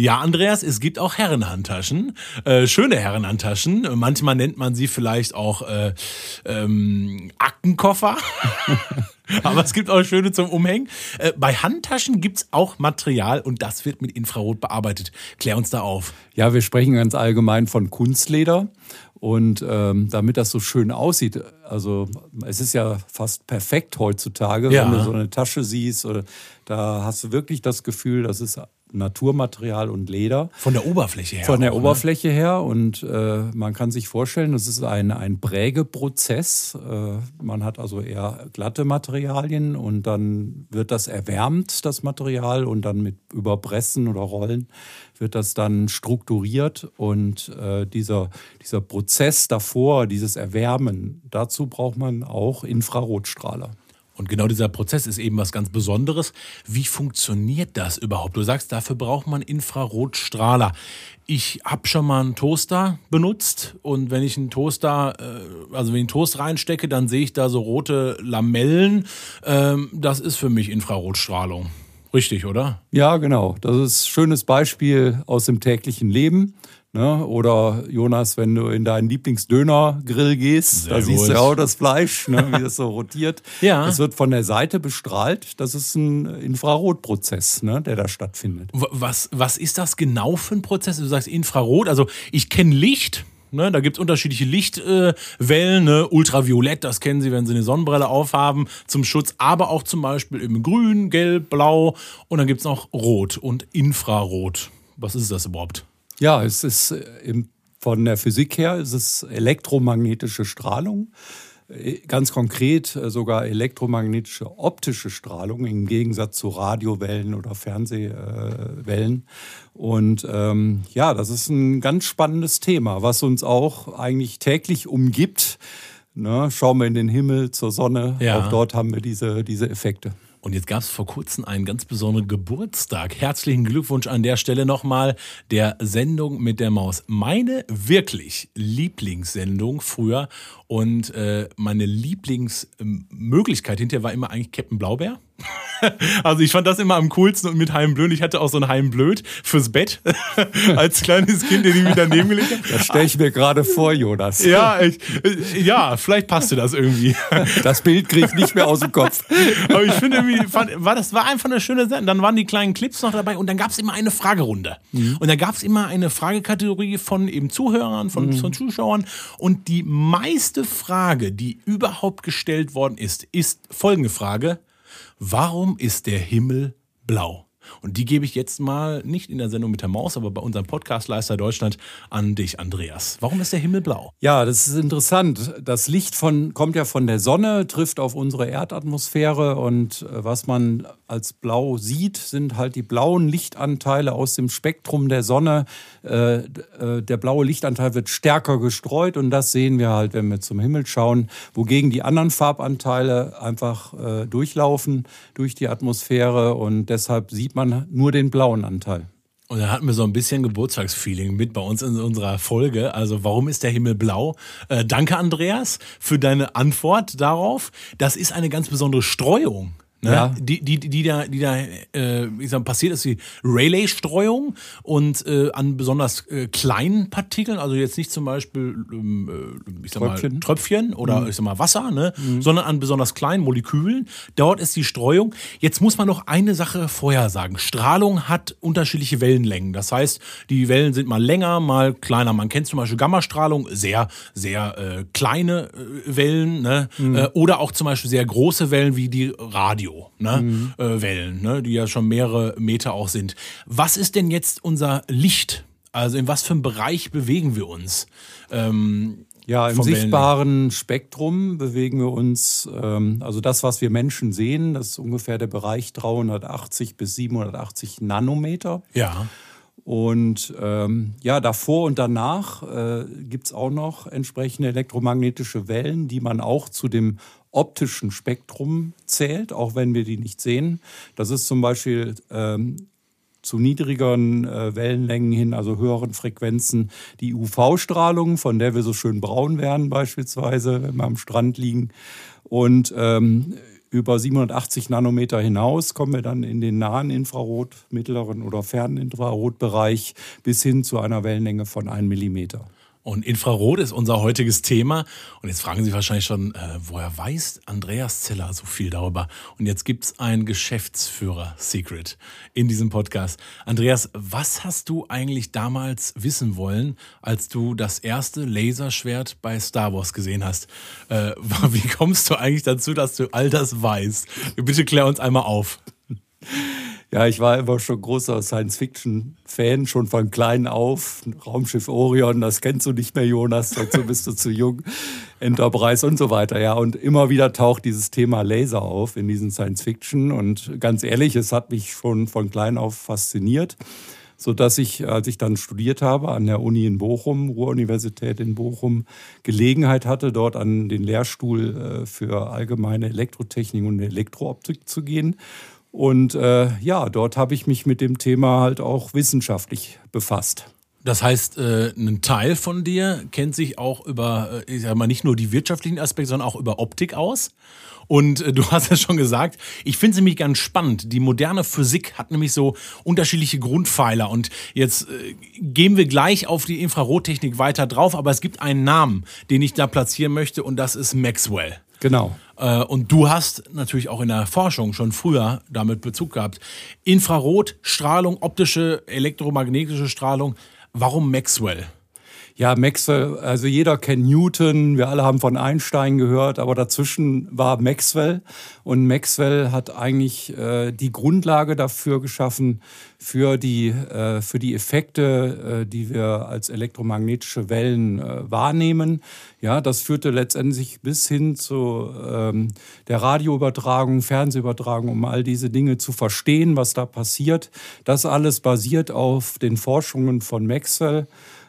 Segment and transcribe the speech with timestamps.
[0.00, 3.86] Ja, Andreas, es gibt auch Herrenhandtaschen, äh, schöne Herrenhandtaschen.
[3.96, 5.92] Manchmal nennt man sie vielleicht auch äh,
[6.44, 8.16] ähm, Aktenkoffer.
[9.42, 10.88] Aber es gibt auch schöne zum Umhängen.
[11.18, 15.12] Äh, bei Handtaschen gibt es auch Material und das wird mit Infrarot bearbeitet.
[15.38, 16.14] Klär uns da auf.
[16.34, 18.68] Ja, wir sprechen ganz allgemein von Kunstleder.
[19.20, 22.08] Und ähm, damit das so schön aussieht, also
[22.46, 24.84] es ist ja fast perfekt heutzutage, ja.
[24.84, 26.24] wenn du so eine Tasche siehst, oder,
[26.64, 28.60] da hast du wirklich das Gefühl, das ist
[28.92, 30.50] Naturmaterial und Leder.
[30.54, 31.44] Von der Oberfläche her.
[31.44, 31.80] Von der auch, ne?
[31.80, 32.62] Oberfläche her.
[32.62, 36.76] Und äh, man kann sich vorstellen, das ist ein, ein Prägeprozess.
[36.76, 42.82] Äh, man hat also eher glatte Materialien und dann wird das erwärmt, das Material, und
[42.82, 44.68] dann mit Überpressen oder Rollen
[45.18, 46.90] wird das dann strukturiert.
[46.96, 48.30] Und äh, dieser,
[48.62, 53.70] dieser Prozess davor, dieses Erwärmen, dazu braucht man auch Infrarotstrahler.
[54.18, 56.32] Und genau dieser Prozess ist eben was ganz Besonderes.
[56.66, 58.36] Wie funktioniert das überhaupt?
[58.36, 60.72] Du sagst, dafür braucht man Infrarotstrahler.
[61.26, 65.98] Ich habe schon mal einen Toaster benutzt und wenn ich einen Toaster, äh, also wenn
[65.98, 69.06] ich einen Toast reinstecke, dann sehe ich da so rote Lamellen.
[69.44, 71.66] Ähm, das ist für mich Infrarotstrahlung.
[72.14, 72.80] Richtig, oder?
[72.90, 73.56] Ja, genau.
[73.60, 76.54] Das ist ein schönes Beispiel aus dem täglichen Leben.
[76.94, 77.26] Ne?
[77.26, 81.06] Oder Jonas, wenn du in deinen Lieblingsdönergrill gehst, Sehr da gut.
[81.06, 82.48] siehst du auch das Fleisch, ne?
[82.50, 83.42] wie das so rotiert.
[83.60, 83.84] ja.
[83.84, 85.60] Das wird von der Seite bestrahlt.
[85.60, 87.82] Das ist ein Infrarotprozess, ne?
[87.82, 88.70] der da stattfindet.
[88.72, 90.96] Was, was ist das genau für ein Prozess?
[90.96, 93.26] Du sagst Infrarot, also ich kenne Licht.
[93.50, 95.16] Ne, da gibt es unterschiedliche Lichtwellen,
[95.48, 96.08] äh, ne?
[96.08, 100.42] Ultraviolett, das kennen Sie, wenn Sie eine Sonnenbrille aufhaben, zum Schutz, aber auch zum Beispiel
[100.42, 101.96] im Grün, Gelb, Blau
[102.28, 104.70] und dann gibt es noch Rot und Infrarot.
[104.98, 105.86] Was ist das überhaupt?
[106.20, 107.44] Ja, es ist äh,
[107.78, 111.12] von der Physik her, es ist elektromagnetische Strahlung.
[111.68, 119.26] Äh, ganz konkret äh, sogar elektromagnetische optische Strahlung im Gegensatz zu Radiowellen oder Fernsehwellen.
[119.74, 125.58] Und ähm, ja, das ist ein ganz spannendes Thema, was uns auch eigentlich täglich umgibt.
[126.14, 128.40] Ne, schauen wir in den Himmel, zur Sonne, ja.
[128.40, 130.14] auch dort haben wir diese, diese Effekte.
[130.48, 133.20] Und jetzt gab es vor kurzem einen ganz besonderen Geburtstag.
[133.20, 135.14] Herzlichen Glückwunsch an der Stelle nochmal
[135.50, 137.04] der Sendung mit der Maus.
[137.06, 140.30] Meine wirklich Lieblingssendung früher
[140.66, 145.20] und äh, meine Lieblingsmöglichkeit hinterher war immer eigentlich Captain Blaubeer.
[146.24, 148.12] also ich fand das immer am coolsten und mit Heim Blöd.
[148.12, 150.00] Ich hatte auch so ein Heim Blöd fürs Bett
[150.76, 152.62] als kleines Kind, den ich mir daneben gelegt habe.
[152.68, 154.44] Das stelle ich mir gerade vor, Jonas.
[154.44, 154.98] Ja, ich,
[155.54, 157.14] ja, vielleicht passte das irgendwie.
[157.62, 159.24] Das Bild kriege ich nicht mehr aus dem Kopf.
[159.68, 162.06] Aber ich finde irgendwie, fand, war, das war einfach eine schöne Sendung.
[162.06, 164.76] Dann waren die kleinen Clips noch dabei und dann gab es immer eine Fragerunde.
[164.92, 165.16] Mhm.
[165.18, 168.32] Und da gab es immer eine Fragekategorie von eben Zuhörern, von, mhm.
[168.34, 169.06] von Zuschauern.
[169.38, 174.60] Und die meiste Frage, die überhaupt gestellt worden ist, ist folgende Frage.
[175.20, 177.48] Warum ist der Himmel blau?
[177.82, 180.40] Und die gebe ich jetzt mal nicht in der Sendung mit der Maus, aber bei
[180.40, 181.76] unserem Podcast Leister Deutschland
[182.08, 183.18] an dich, Andreas.
[183.20, 184.12] Warum ist der Himmel blau?
[184.20, 185.54] Ja, das ist interessant.
[185.60, 190.46] Das Licht von, kommt ja von der Sonne, trifft auf unsere Erdatmosphäre und äh, was
[190.46, 195.64] man als blau sieht, sind halt die blauen Lichtanteile aus dem Spektrum der Sonne.
[196.08, 196.36] Äh,
[196.96, 200.58] äh, der blaue Lichtanteil wird stärker gestreut und das sehen wir halt, wenn wir zum
[200.58, 203.94] Himmel schauen, wogegen die anderen Farbanteile einfach
[204.28, 209.06] durchlaufen durch die Atmosphäre und deshalb sieht man man nur den blauen Anteil.
[209.48, 212.94] Und da hatten wir so ein bisschen Geburtstagsfeeling mit bei uns in unserer Folge.
[212.94, 214.36] Also warum ist der Himmel blau?
[214.68, 217.72] Äh, danke, Andreas, für deine Antwort darauf.
[217.96, 219.72] Das ist eine ganz besondere Streuung.
[220.00, 220.12] Ne?
[220.12, 220.34] Ja.
[220.38, 225.50] Die, die, die da, die da äh, ich sag, passiert ist die Rayleigh-Streuung und äh,
[225.52, 230.34] an besonders äh, kleinen Partikeln, also jetzt nicht zum Beispiel ähm, äh, ich sag Tröpfchen.
[230.34, 231.28] mal, Tröpfchen oder mhm.
[231.28, 232.12] ich sag mal Wasser, ne?
[232.16, 232.42] Mhm.
[232.42, 234.08] sondern an besonders kleinen Molekülen.
[234.36, 235.34] Dort ist die Streuung.
[235.58, 237.58] Jetzt muss man noch eine Sache vorher sagen.
[237.58, 239.72] Strahlung hat unterschiedliche Wellenlängen.
[239.72, 242.32] Das heißt, die Wellen sind mal länger, mal kleiner.
[242.32, 246.88] Man kennt zum Beispiel Gammastrahlung, sehr, sehr äh, kleine äh, Wellen, ne?
[246.98, 247.16] Mhm.
[247.16, 249.87] Äh, oder auch zum Beispiel sehr große Wellen wie die Radio.
[249.88, 251.48] Radio-Wellen, ne?
[251.48, 251.50] mhm.
[251.50, 251.62] äh, ne?
[251.62, 253.34] die ja schon mehrere Meter auch sind.
[253.66, 255.64] Was ist denn jetzt unser Licht?
[255.92, 258.06] Also in was für einem Bereich bewegen wir uns?
[258.50, 264.74] Ähm, ja, im sichtbaren Spektrum bewegen wir uns, ähm, also das, was wir Menschen sehen,
[264.74, 268.82] das ist ungefähr der Bereich 380 bis 780 Nanometer.
[268.92, 269.26] Ja.
[269.84, 276.20] Und ähm, ja, davor und danach äh, gibt es auch noch entsprechende elektromagnetische Wellen, die
[276.20, 277.18] man auch zu dem
[277.58, 280.80] optischen Spektrum zählt, auch wenn wir die nicht sehen.
[281.16, 282.76] Das ist zum Beispiel ähm,
[283.42, 289.20] zu niedrigeren äh, Wellenlängen hin, also höheren Frequenzen, die UV-Strahlung, von der wir so schön
[289.20, 291.90] braun werden beispielsweise, wenn wir am Strand liegen.
[292.44, 293.54] Und ähm,
[293.90, 300.14] über 780 Nanometer hinaus kommen wir dann in den nahen Infrarot, mittleren oder fernen Infrarotbereich
[300.42, 302.66] bis hin zu einer Wellenlänge von 1 Millimeter.
[303.08, 305.06] Und Infrarot ist unser heutiges Thema.
[305.40, 309.28] Und jetzt fragen Sie wahrscheinlich schon, äh, woher weiß Andreas Zeller so viel darüber?
[309.58, 312.18] Und jetzt gibt es ein Geschäftsführer-Secret
[312.52, 313.40] in diesem Podcast.
[313.64, 319.94] Andreas, was hast du eigentlich damals wissen wollen, als du das erste Laserschwert bei Star
[319.94, 320.66] Wars gesehen hast?
[321.08, 321.30] Äh,
[321.70, 324.28] wie kommst du eigentlich dazu, dass du all das weißt?
[324.56, 325.78] Bitte klär uns einmal auf.
[327.10, 331.22] Ja, ich war immer schon großer Science-Fiction-Fan, schon von klein auf.
[331.46, 334.82] Raumschiff Orion, das kennst du nicht mehr, Jonas, dazu bist du zu jung.
[335.40, 336.74] Enterprise und so weiter, ja.
[336.74, 340.32] Und immer wieder taucht dieses Thema Laser auf in diesen Science-Fiction.
[340.32, 343.76] Und ganz ehrlich, es hat mich schon von klein auf fasziniert
[344.40, 348.54] so dass ich, als ich dann studiert habe an der Uni in Bochum, Ruhr-Universität in
[348.54, 349.04] Bochum,
[349.42, 355.34] Gelegenheit hatte, dort an den Lehrstuhl äh, für allgemeine Elektrotechnik und Elektrooptik zu gehen
[355.98, 360.66] und äh, ja, dort habe ich mich mit dem Thema halt auch wissenschaftlich befasst.
[361.02, 365.08] Das heißt, äh, ein Teil von dir kennt sich auch über, äh, ich sag mal,
[365.08, 367.50] nicht nur die wirtschaftlichen Aspekte, sondern auch über Optik aus.
[368.06, 371.12] Und äh, du hast ja schon gesagt, ich finde es nämlich ganz spannend.
[371.12, 374.30] Die moderne Physik hat nämlich so unterschiedliche Grundpfeiler.
[374.30, 378.14] Und jetzt äh, gehen wir gleich auf die Infrarottechnik weiter drauf.
[378.14, 381.80] Aber es gibt einen Namen, den ich da platzieren möchte, und das ist Maxwell.
[382.00, 382.36] Genau.
[382.56, 386.60] Äh, und du hast natürlich auch in der Forschung schon früher damit Bezug gehabt.
[387.04, 390.54] Infrarotstrahlung, optische, elektromagnetische Strahlung.
[390.92, 391.86] Warum Maxwell?
[392.58, 397.80] Ja, Maxwell, also jeder kennt Newton, wir alle haben von Einstein gehört, aber dazwischen war
[397.80, 398.42] Maxwell
[398.82, 402.80] und Maxwell hat eigentlich äh, die Grundlage dafür geschaffen,
[403.16, 409.22] für die, äh, für die Effekte, äh, die wir als elektromagnetische Wellen äh, wahrnehmen.
[409.60, 412.68] Ja, das führte letztendlich bis hin zu ähm,
[413.08, 417.70] der Radioübertragung, Fernsehübertragung, um all diese Dinge zu verstehen, was da passiert.
[418.04, 421.26] Das alles basiert auf den Forschungen von Maxwell.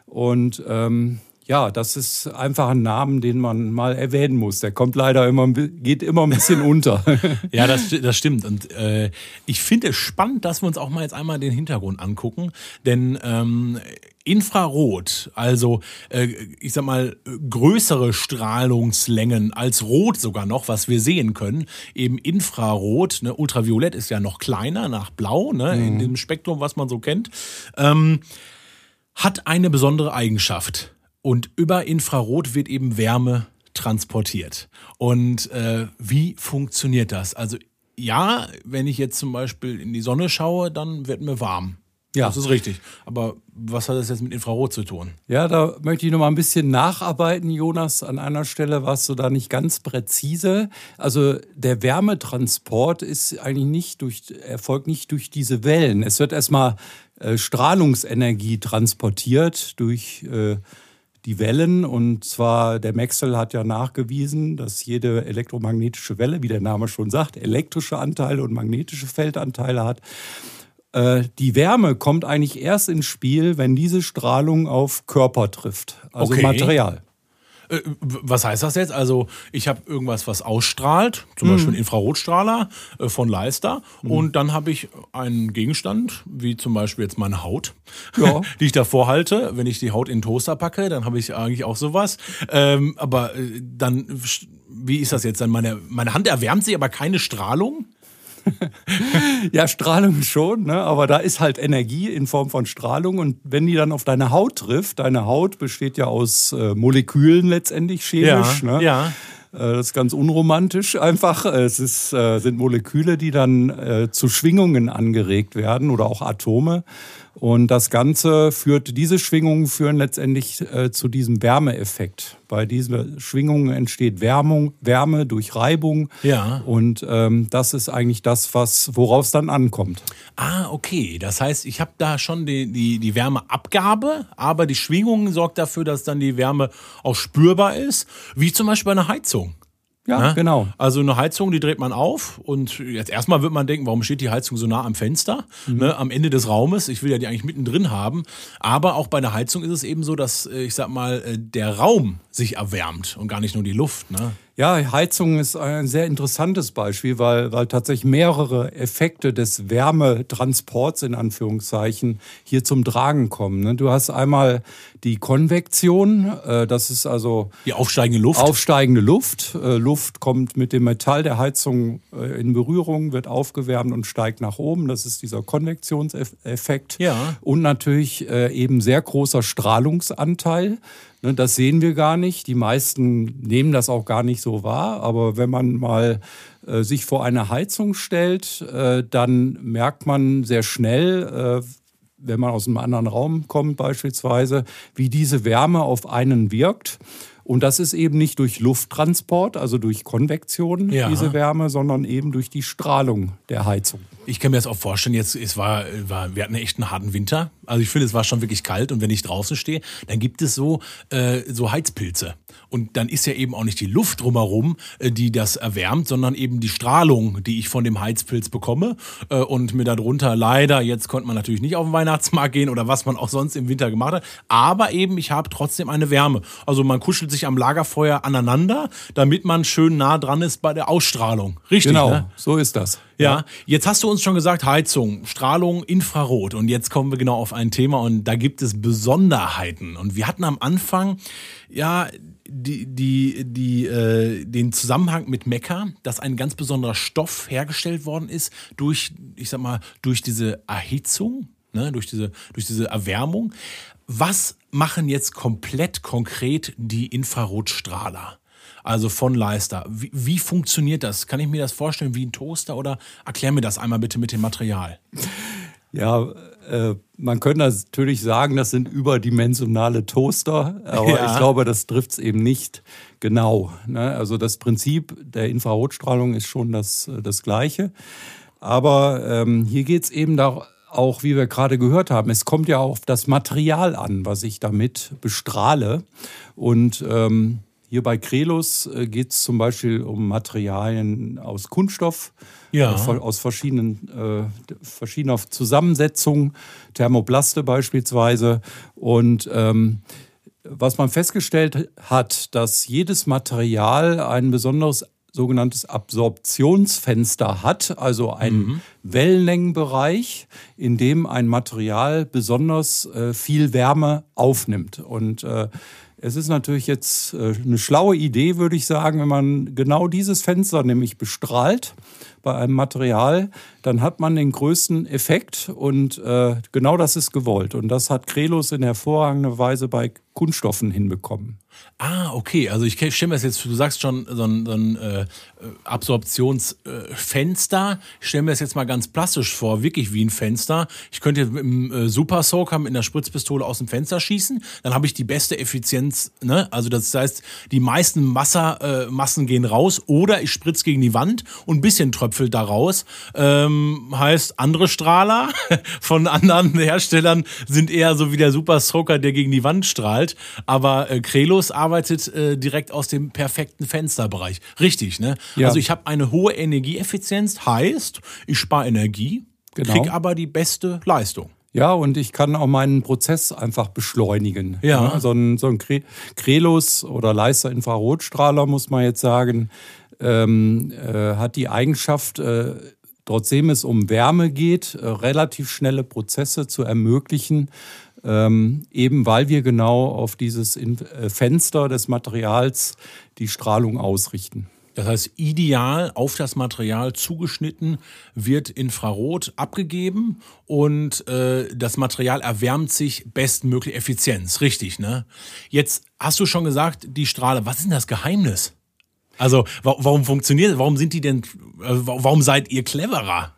[0.10, 4.60] Und ähm, ja, das ist einfach ein Name, den man mal erwähnen muss.
[4.60, 7.04] Der kommt leider immer, geht immer ein bisschen unter.
[7.52, 8.46] ja, das, das stimmt.
[8.46, 9.10] Und äh,
[9.48, 12.52] ich finde es spannend, dass wir uns auch mal jetzt einmal den Hintergrund angucken.
[12.86, 13.80] Denn ähm,
[14.26, 16.28] Infrarot, also äh,
[16.60, 17.18] ich sag mal
[17.50, 24.10] größere Strahlungslängen als Rot sogar noch, was wir sehen können, eben Infrarot, ne, Ultraviolett ist
[24.10, 25.88] ja noch kleiner nach Blau, ne, mhm.
[25.88, 27.32] in dem Spektrum, was man so kennt,
[27.76, 28.20] ähm,
[29.20, 30.96] hat eine besondere Eigenschaft.
[31.22, 34.70] Und über Infrarot wird eben Wärme transportiert.
[34.98, 37.34] Und äh, wie funktioniert das?
[37.34, 37.58] Also
[37.98, 41.78] ja, wenn ich jetzt zum Beispiel in die Sonne schaue, dann wird mir warm.
[42.16, 42.26] Ja.
[42.26, 42.80] Das ist richtig.
[43.06, 45.12] Aber was hat das jetzt mit Infrarot zu tun?
[45.28, 48.02] Ja, da möchte ich noch mal ein bisschen nacharbeiten, Jonas.
[48.02, 50.70] An einer Stelle warst du da nicht ganz präzise.
[50.98, 56.02] Also der Wärmetransport ist eigentlich nicht durch, erfolgt nicht durch diese Wellen.
[56.02, 56.78] Es wird erstmal
[57.20, 60.58] äh, Strahlungsenergie transportiert durch äh,
[61.26, 61.86] die Wellen.
[61.86, 67.10] Und zwar, der Maxwell hat ja nachgewiesen, dass jede elektromagnetische Welle, wie der Name schon
[67.10, 70.02] sagt, elektrische Anteile und magnetische Feldanteile hat.
[70.92, 76.34] Äh, die Wärme kommt eigentlich erst ins Spiel, wenn diese Strahlung auf Körper trifft, also
[76.34, 76.42] okay.
[76.42, 77.02] Material.
[77.70, 78.92] Äh, was heißt das jetzt?
[78.92, 81.54] Also ich habe irgendwas, was ausstrahlt, zum mhm.
[81.54, 84.12] Beispiel ein Infrarotstrahler äh, von Leister, mhm.
[84.12, 87.74] und dann habe ich einen Gegenstand, wie zum Beispiel jetzt meine Haut,
[88.18, 88.42] ja.
[88.60, 89.52] die ich davor halte.
[89.54, 92.18] Wenn ich die Haut in den Toaster packe, dann habe ich eigentlich auch sowas.
[92.50, 94.06] Ähm, aber äh, dann,
[94.68, 95.50] wie ist das jetzt dann?
[95.50, 97.86] Meine, meine Hand erwärmt sich, aber keine Strahlung?
[99.52, 100.82] ja, Strahlung schon, ne?
[100.82, 104.32] aber da ist halt Energie in Form von Strahlung und wenn die dann auf deine
[104.32, 108.64] Haut trifft, deine Haut besteht ja aus äh, Molekülen letztendlich chemisch.
[108.64, 108.84] Ja, ne?
[108.84, 109.14] ja.
[109.54, 111.46] Äh, das ist ganz unromantisch einfach.
[111.46, 116.84] Es ist, äh, sind Moleküle, die dann äh, zu Schwingungen angeregt werden oder auch Atome.
[117.40, 122.38] Und das Ganze führt, diese Schwingungen führen letztendlich äh, zu diesem Wärmeeffekt.
[122.48, 126.10] Bei diesen Schwingungen entsteht Wärmung, Wärme durch Reibung.
[126.24, 126.62] Ja.
[126.66, 130.04] Und ähm, das ist eigentlich das, was, worauf es dann ankommt.
[130.36, 131.18] Ah, okay.
[131.20, 135.84] Das heißt, ich habe da schon die, die, die Wärmeabgabe, aber die Schwingung sorgt dafür,
[135.84, 136.70] dass dann die Wärme
[137.04, 139.54] auch spürbar ist, wie zum Beispiel bei einer Heizung.
[140.10, 140.34] Ja, ne?
[140.36, 140.68] genau.
[140.78, 144.22] Also eine Heizung, die dreht man auf und jetzt erstmal wird man denken, warum steht
[144.22, 145.78] die Heizung so nah am Fenster, mhm.
[145.78, 146.88] ne, am Ende des Raumes?
[146.88, 148.24] Ich will ja die eigentlich mittendrin haben.
[148.60, 151.38] Aber auch bei der Heizung ist es eben so, dass, äh, ich sag mal, äh,
[151.38, 154.12] der Raum sich erwärmt und gar nicht nur die Luft.
[154.12, 154.32] Ne?
[154.60, 161.16] Ja, Heizung ist ein sehr interessantes Beispiel, weil, weil tatsächlich mehrere Effekte des Wärmetransports in
[161.16, 163.62] Anführungszeichen hier zum Tragen kommen.
[163.62, 163.76] Ne?
[163.76, 164.62] Du hast einmal
[165.06, 168.42] die Konvektion, äh, das ist also die aufsteigende Luft.
[168.42, 169.56] Aufsteigende Luft.
[169.56, 174.42] Äh, Luft kommt mit dem Metall der Heizung äh, in Berührung, wird aufgewärmt und steigt
[174.42, 174.90] nach oben.
[174.90, 176.98] Das ist dieser Konvektionseffekt.
[177.00, 177.38] Ja.
[177.40, 180.80] Und natürlich eben sehr großer Strahlungsanteil.
[181.22, 182.48] Ne, das sehen wir gar nicht.
[182.48, 185.02] Die meisten nehmen das auch gar nicht so wahr.
[185.02, 186.22] Aber wenn man mal
[186.66, 191.68] äh, sich vor eine Heizung stellt, äh, dann merkt man sehr schnell, äh,
[192.18, 194.64] wenn man aus einem anderen Raum kommt beispielsweise,
[194.96, 197.00] wie diese Wärme auf einen wirkt.
[197.44, 201.10] Und das ist eben nicht durch Lufttransport, also durch Konvektion, ja.
[201.10, 204.02] diese Wärme, sondern eben durch die Strahlung der Heizung.
[204.30, 207.14] Ich kann mir das auch vorstellen, jetzt, es war, war, wir hatten echt einen harten
[207.14, 207.50] Winter.
[207.66, 210.44] Also ich finde, es war schon wirklich kalt und wenn ich draußen stehe, dann gibt
[210.44, 212.36] es so, äh, so Heizpilze.
[212.70, 216.36] Und dann ist ja eben auch nicht die Luft drumherum, äh, die das erwärmt, sondern
[216.36, 218.98] eben die Strahlung, die ich von dem Heizpilz bekomme.
[219.30, 222.88] Äh, und mir darunter leider, jetzt konnte man natürlich nicht auf den Weihnachtsmarkt gehen oder
[222.88, 224.24] was man auch sonst im Winter gemacht hat.
[224.48, 226.42] Aber eben, ich habe trotzdem eine Wärme.
[226.68, 230.88] Also man kuschelt sich am Lagerfeuer aneinander, damit man schön nah dran ist bei der
[230.88, 231.60] Ausstrahlung.
[231.72, 231.92] Richtig.
[231.92, 232.30] Genau, ne?
[232.36, 233.00] so ist das.
[233.20, 236.54] Ja, jetzt hast du uns schon gesagt, Heizung, Strahlung, Infrarot.
[236.54, 239.96] Und jetzt kommen wir genau auf ein Thema und da gibt es Besonderheiten.
[239.96, 241.18] Und wir hatten am Anfang,
[241.70, 242.10] ja,
[242.48, 248.30] die, die, die, äh, den Zusammenhang mit Mekka, dass ein ganz besonderer Stoff hergestellt worden
[248.30, 253.54] ist durch, ich sag mal, durch diese Erhitzung, ne, durch, diese, durch diese Erwärmung.
[254.08, 258.39] Was machen jetzt komplett konkret die Infrarotstrahler?
[258.84, 259.86] Also von Leister.
[259.90, 261.28] Wie, wie, funktioniert das?
[261.28, 264.32] Kann ich mir das vorstellen wie ein Toaster oder erklär mir das einmal bitte mit
[264.32, 265.00] dem Material?
[265.92, 266.32] Ja,
[266.70, 271.32] äh, man könnte natürlich sagen, das sind überdimensionale Toaster, aber ja.
[271.32, 272.84] ich glaube, das trifft es eben nicht
[273.20, 273.74] genau.
[273.88, 274.16] Ne?
[274.16, 277.92] Also das Prinzip der Infrarotstrahlung ist schon das, das gleiche.
[278.60, 282.68] Aber ähm, hier geht es eben da auch, wie wir gerade gehört haben, es kommt
[282.68, 286.04] ja auf das Material an, was ich damit bestrahle.
[286.56, 292.34] Und ähm, hier bei Krelus äh, geht es zum Beispiel um Materialien aus Kunststoff,
[292.72, 292.94] ja.
[292.94, 296.54] aus verschiedenen, äh, verschiedener Zusammensetzungen,
[296.94, 298.62] Thermoplaste beispielsweise.
[298.94, 300.04] Und ähm,
[300.64, 308.82] was man festgestellt hat, dass jedes Material ein besonderes sogenanntes Absorptionsfenster hat, also ein mhm.
[309.04, 310.48] Wellenlängenbereich,
[310.78, 315.00] in dem ein Material besonders äh, viel Wärme aufnimmt.
[315.00, 315.70] Und äh,
[316.22, 320.42] es ist natürlich jetzt äh, eine schlaue Idee, würde ich sagen, wenn man genau dieses
[320.42, 321.94] Fenster nämlich bestrahlt
[322.42, 323.50] bei einem Material,
[323.82, 327.76] dann hat man den größten Effekt und äh, genau das ist gewollt.
[327.76, 331.60] Und das hat Krelus in hervorragender Weise bei Kunststoffen hinbekommen.
[331.98, 332.70] Ah, okay.
[332.70, 335.26] Also ich stelle mir das jetzt, du sagst schon, so ein, so ein äh,
[335.84, 337.92] Absorptionsfenster.
[337.92, 340.88] Äh, ich stelle mir das jetzt mal ganz plastisch vor, wirklich wie ein Fenster.
[341.12, 344.64] Ich könnte mit einem äh, Super Soaker mit einer Spritzpistole aus dem Fenster schießen.
[344.84, 346.32] Dann habe ich die beste Effizienz.
[346.42, 346.72] Ne?
[346.72, 351.44] Also das heißt, die meisten äh, Massen gehen raus oder ich spritze gegen die Wand
[351.66, 353.06] und ein bisschen tröpfelt da raus.
[353.36, 355.50] Ähm, heißt, andere Strahler
[356.02, 360.36] von anderen Herstellern sind eher so wie der Super Soaker, der gegen die Wand strahlt.
[360.66, 364.60] Aber äh, Krelos arbeitet äh, direkt aus dem perfekten Fensterbereich.
[364.80, 365.36] Richtig, ne?
[365.56, 365.68] Ja.
[365.68, 369.94] Also ich habe eine hohe Energieeffizienz, heißt, ich spare Energie, genau.
[369.94, 371.50] kriege aber die beste Leistung.
[371.72, 374.80] Ja, und ich kann auch meinen Prozess einfach beschleunigen.
[374.82, 375.14] Ja.
[375.14, 375.78] ja so ein, so ein
[376.36, 379.70] Krelus oder Leister-Infrarotstrahler, muss man jetzt sagen,
[380.20, 382.76] ähm, äh, hat die Eigenschaft, äh,
[383.26, 387.70] trotzdem es um Wärme geht, äh, relativ schnelle Prozesse zu ermöglichen
[388.24, 392.96] ähm, eben weil wir genau auf dieses äh, Fenster des Materials
[393.38, 394.68] die Strahlung ausrichten.
[394.96, 398.00] Das heißt, ideal auf das Material zugeschnitten
[398.36, 404.60] wird Infrarot abgegeben und äh, das Material erwärmt sich bestmöglich Effizienz.
[404.60, 405.26] Richtig, ne?
[405.70, 408.74] Jetzt hast du schon gesagt, die Strahle, was ist denn das Geheimnis?
[409.40, 411.40] Also, warum funktioniert, warum sind die denn,
[411.82, 413.56] äh, warum seid ihr cleverer?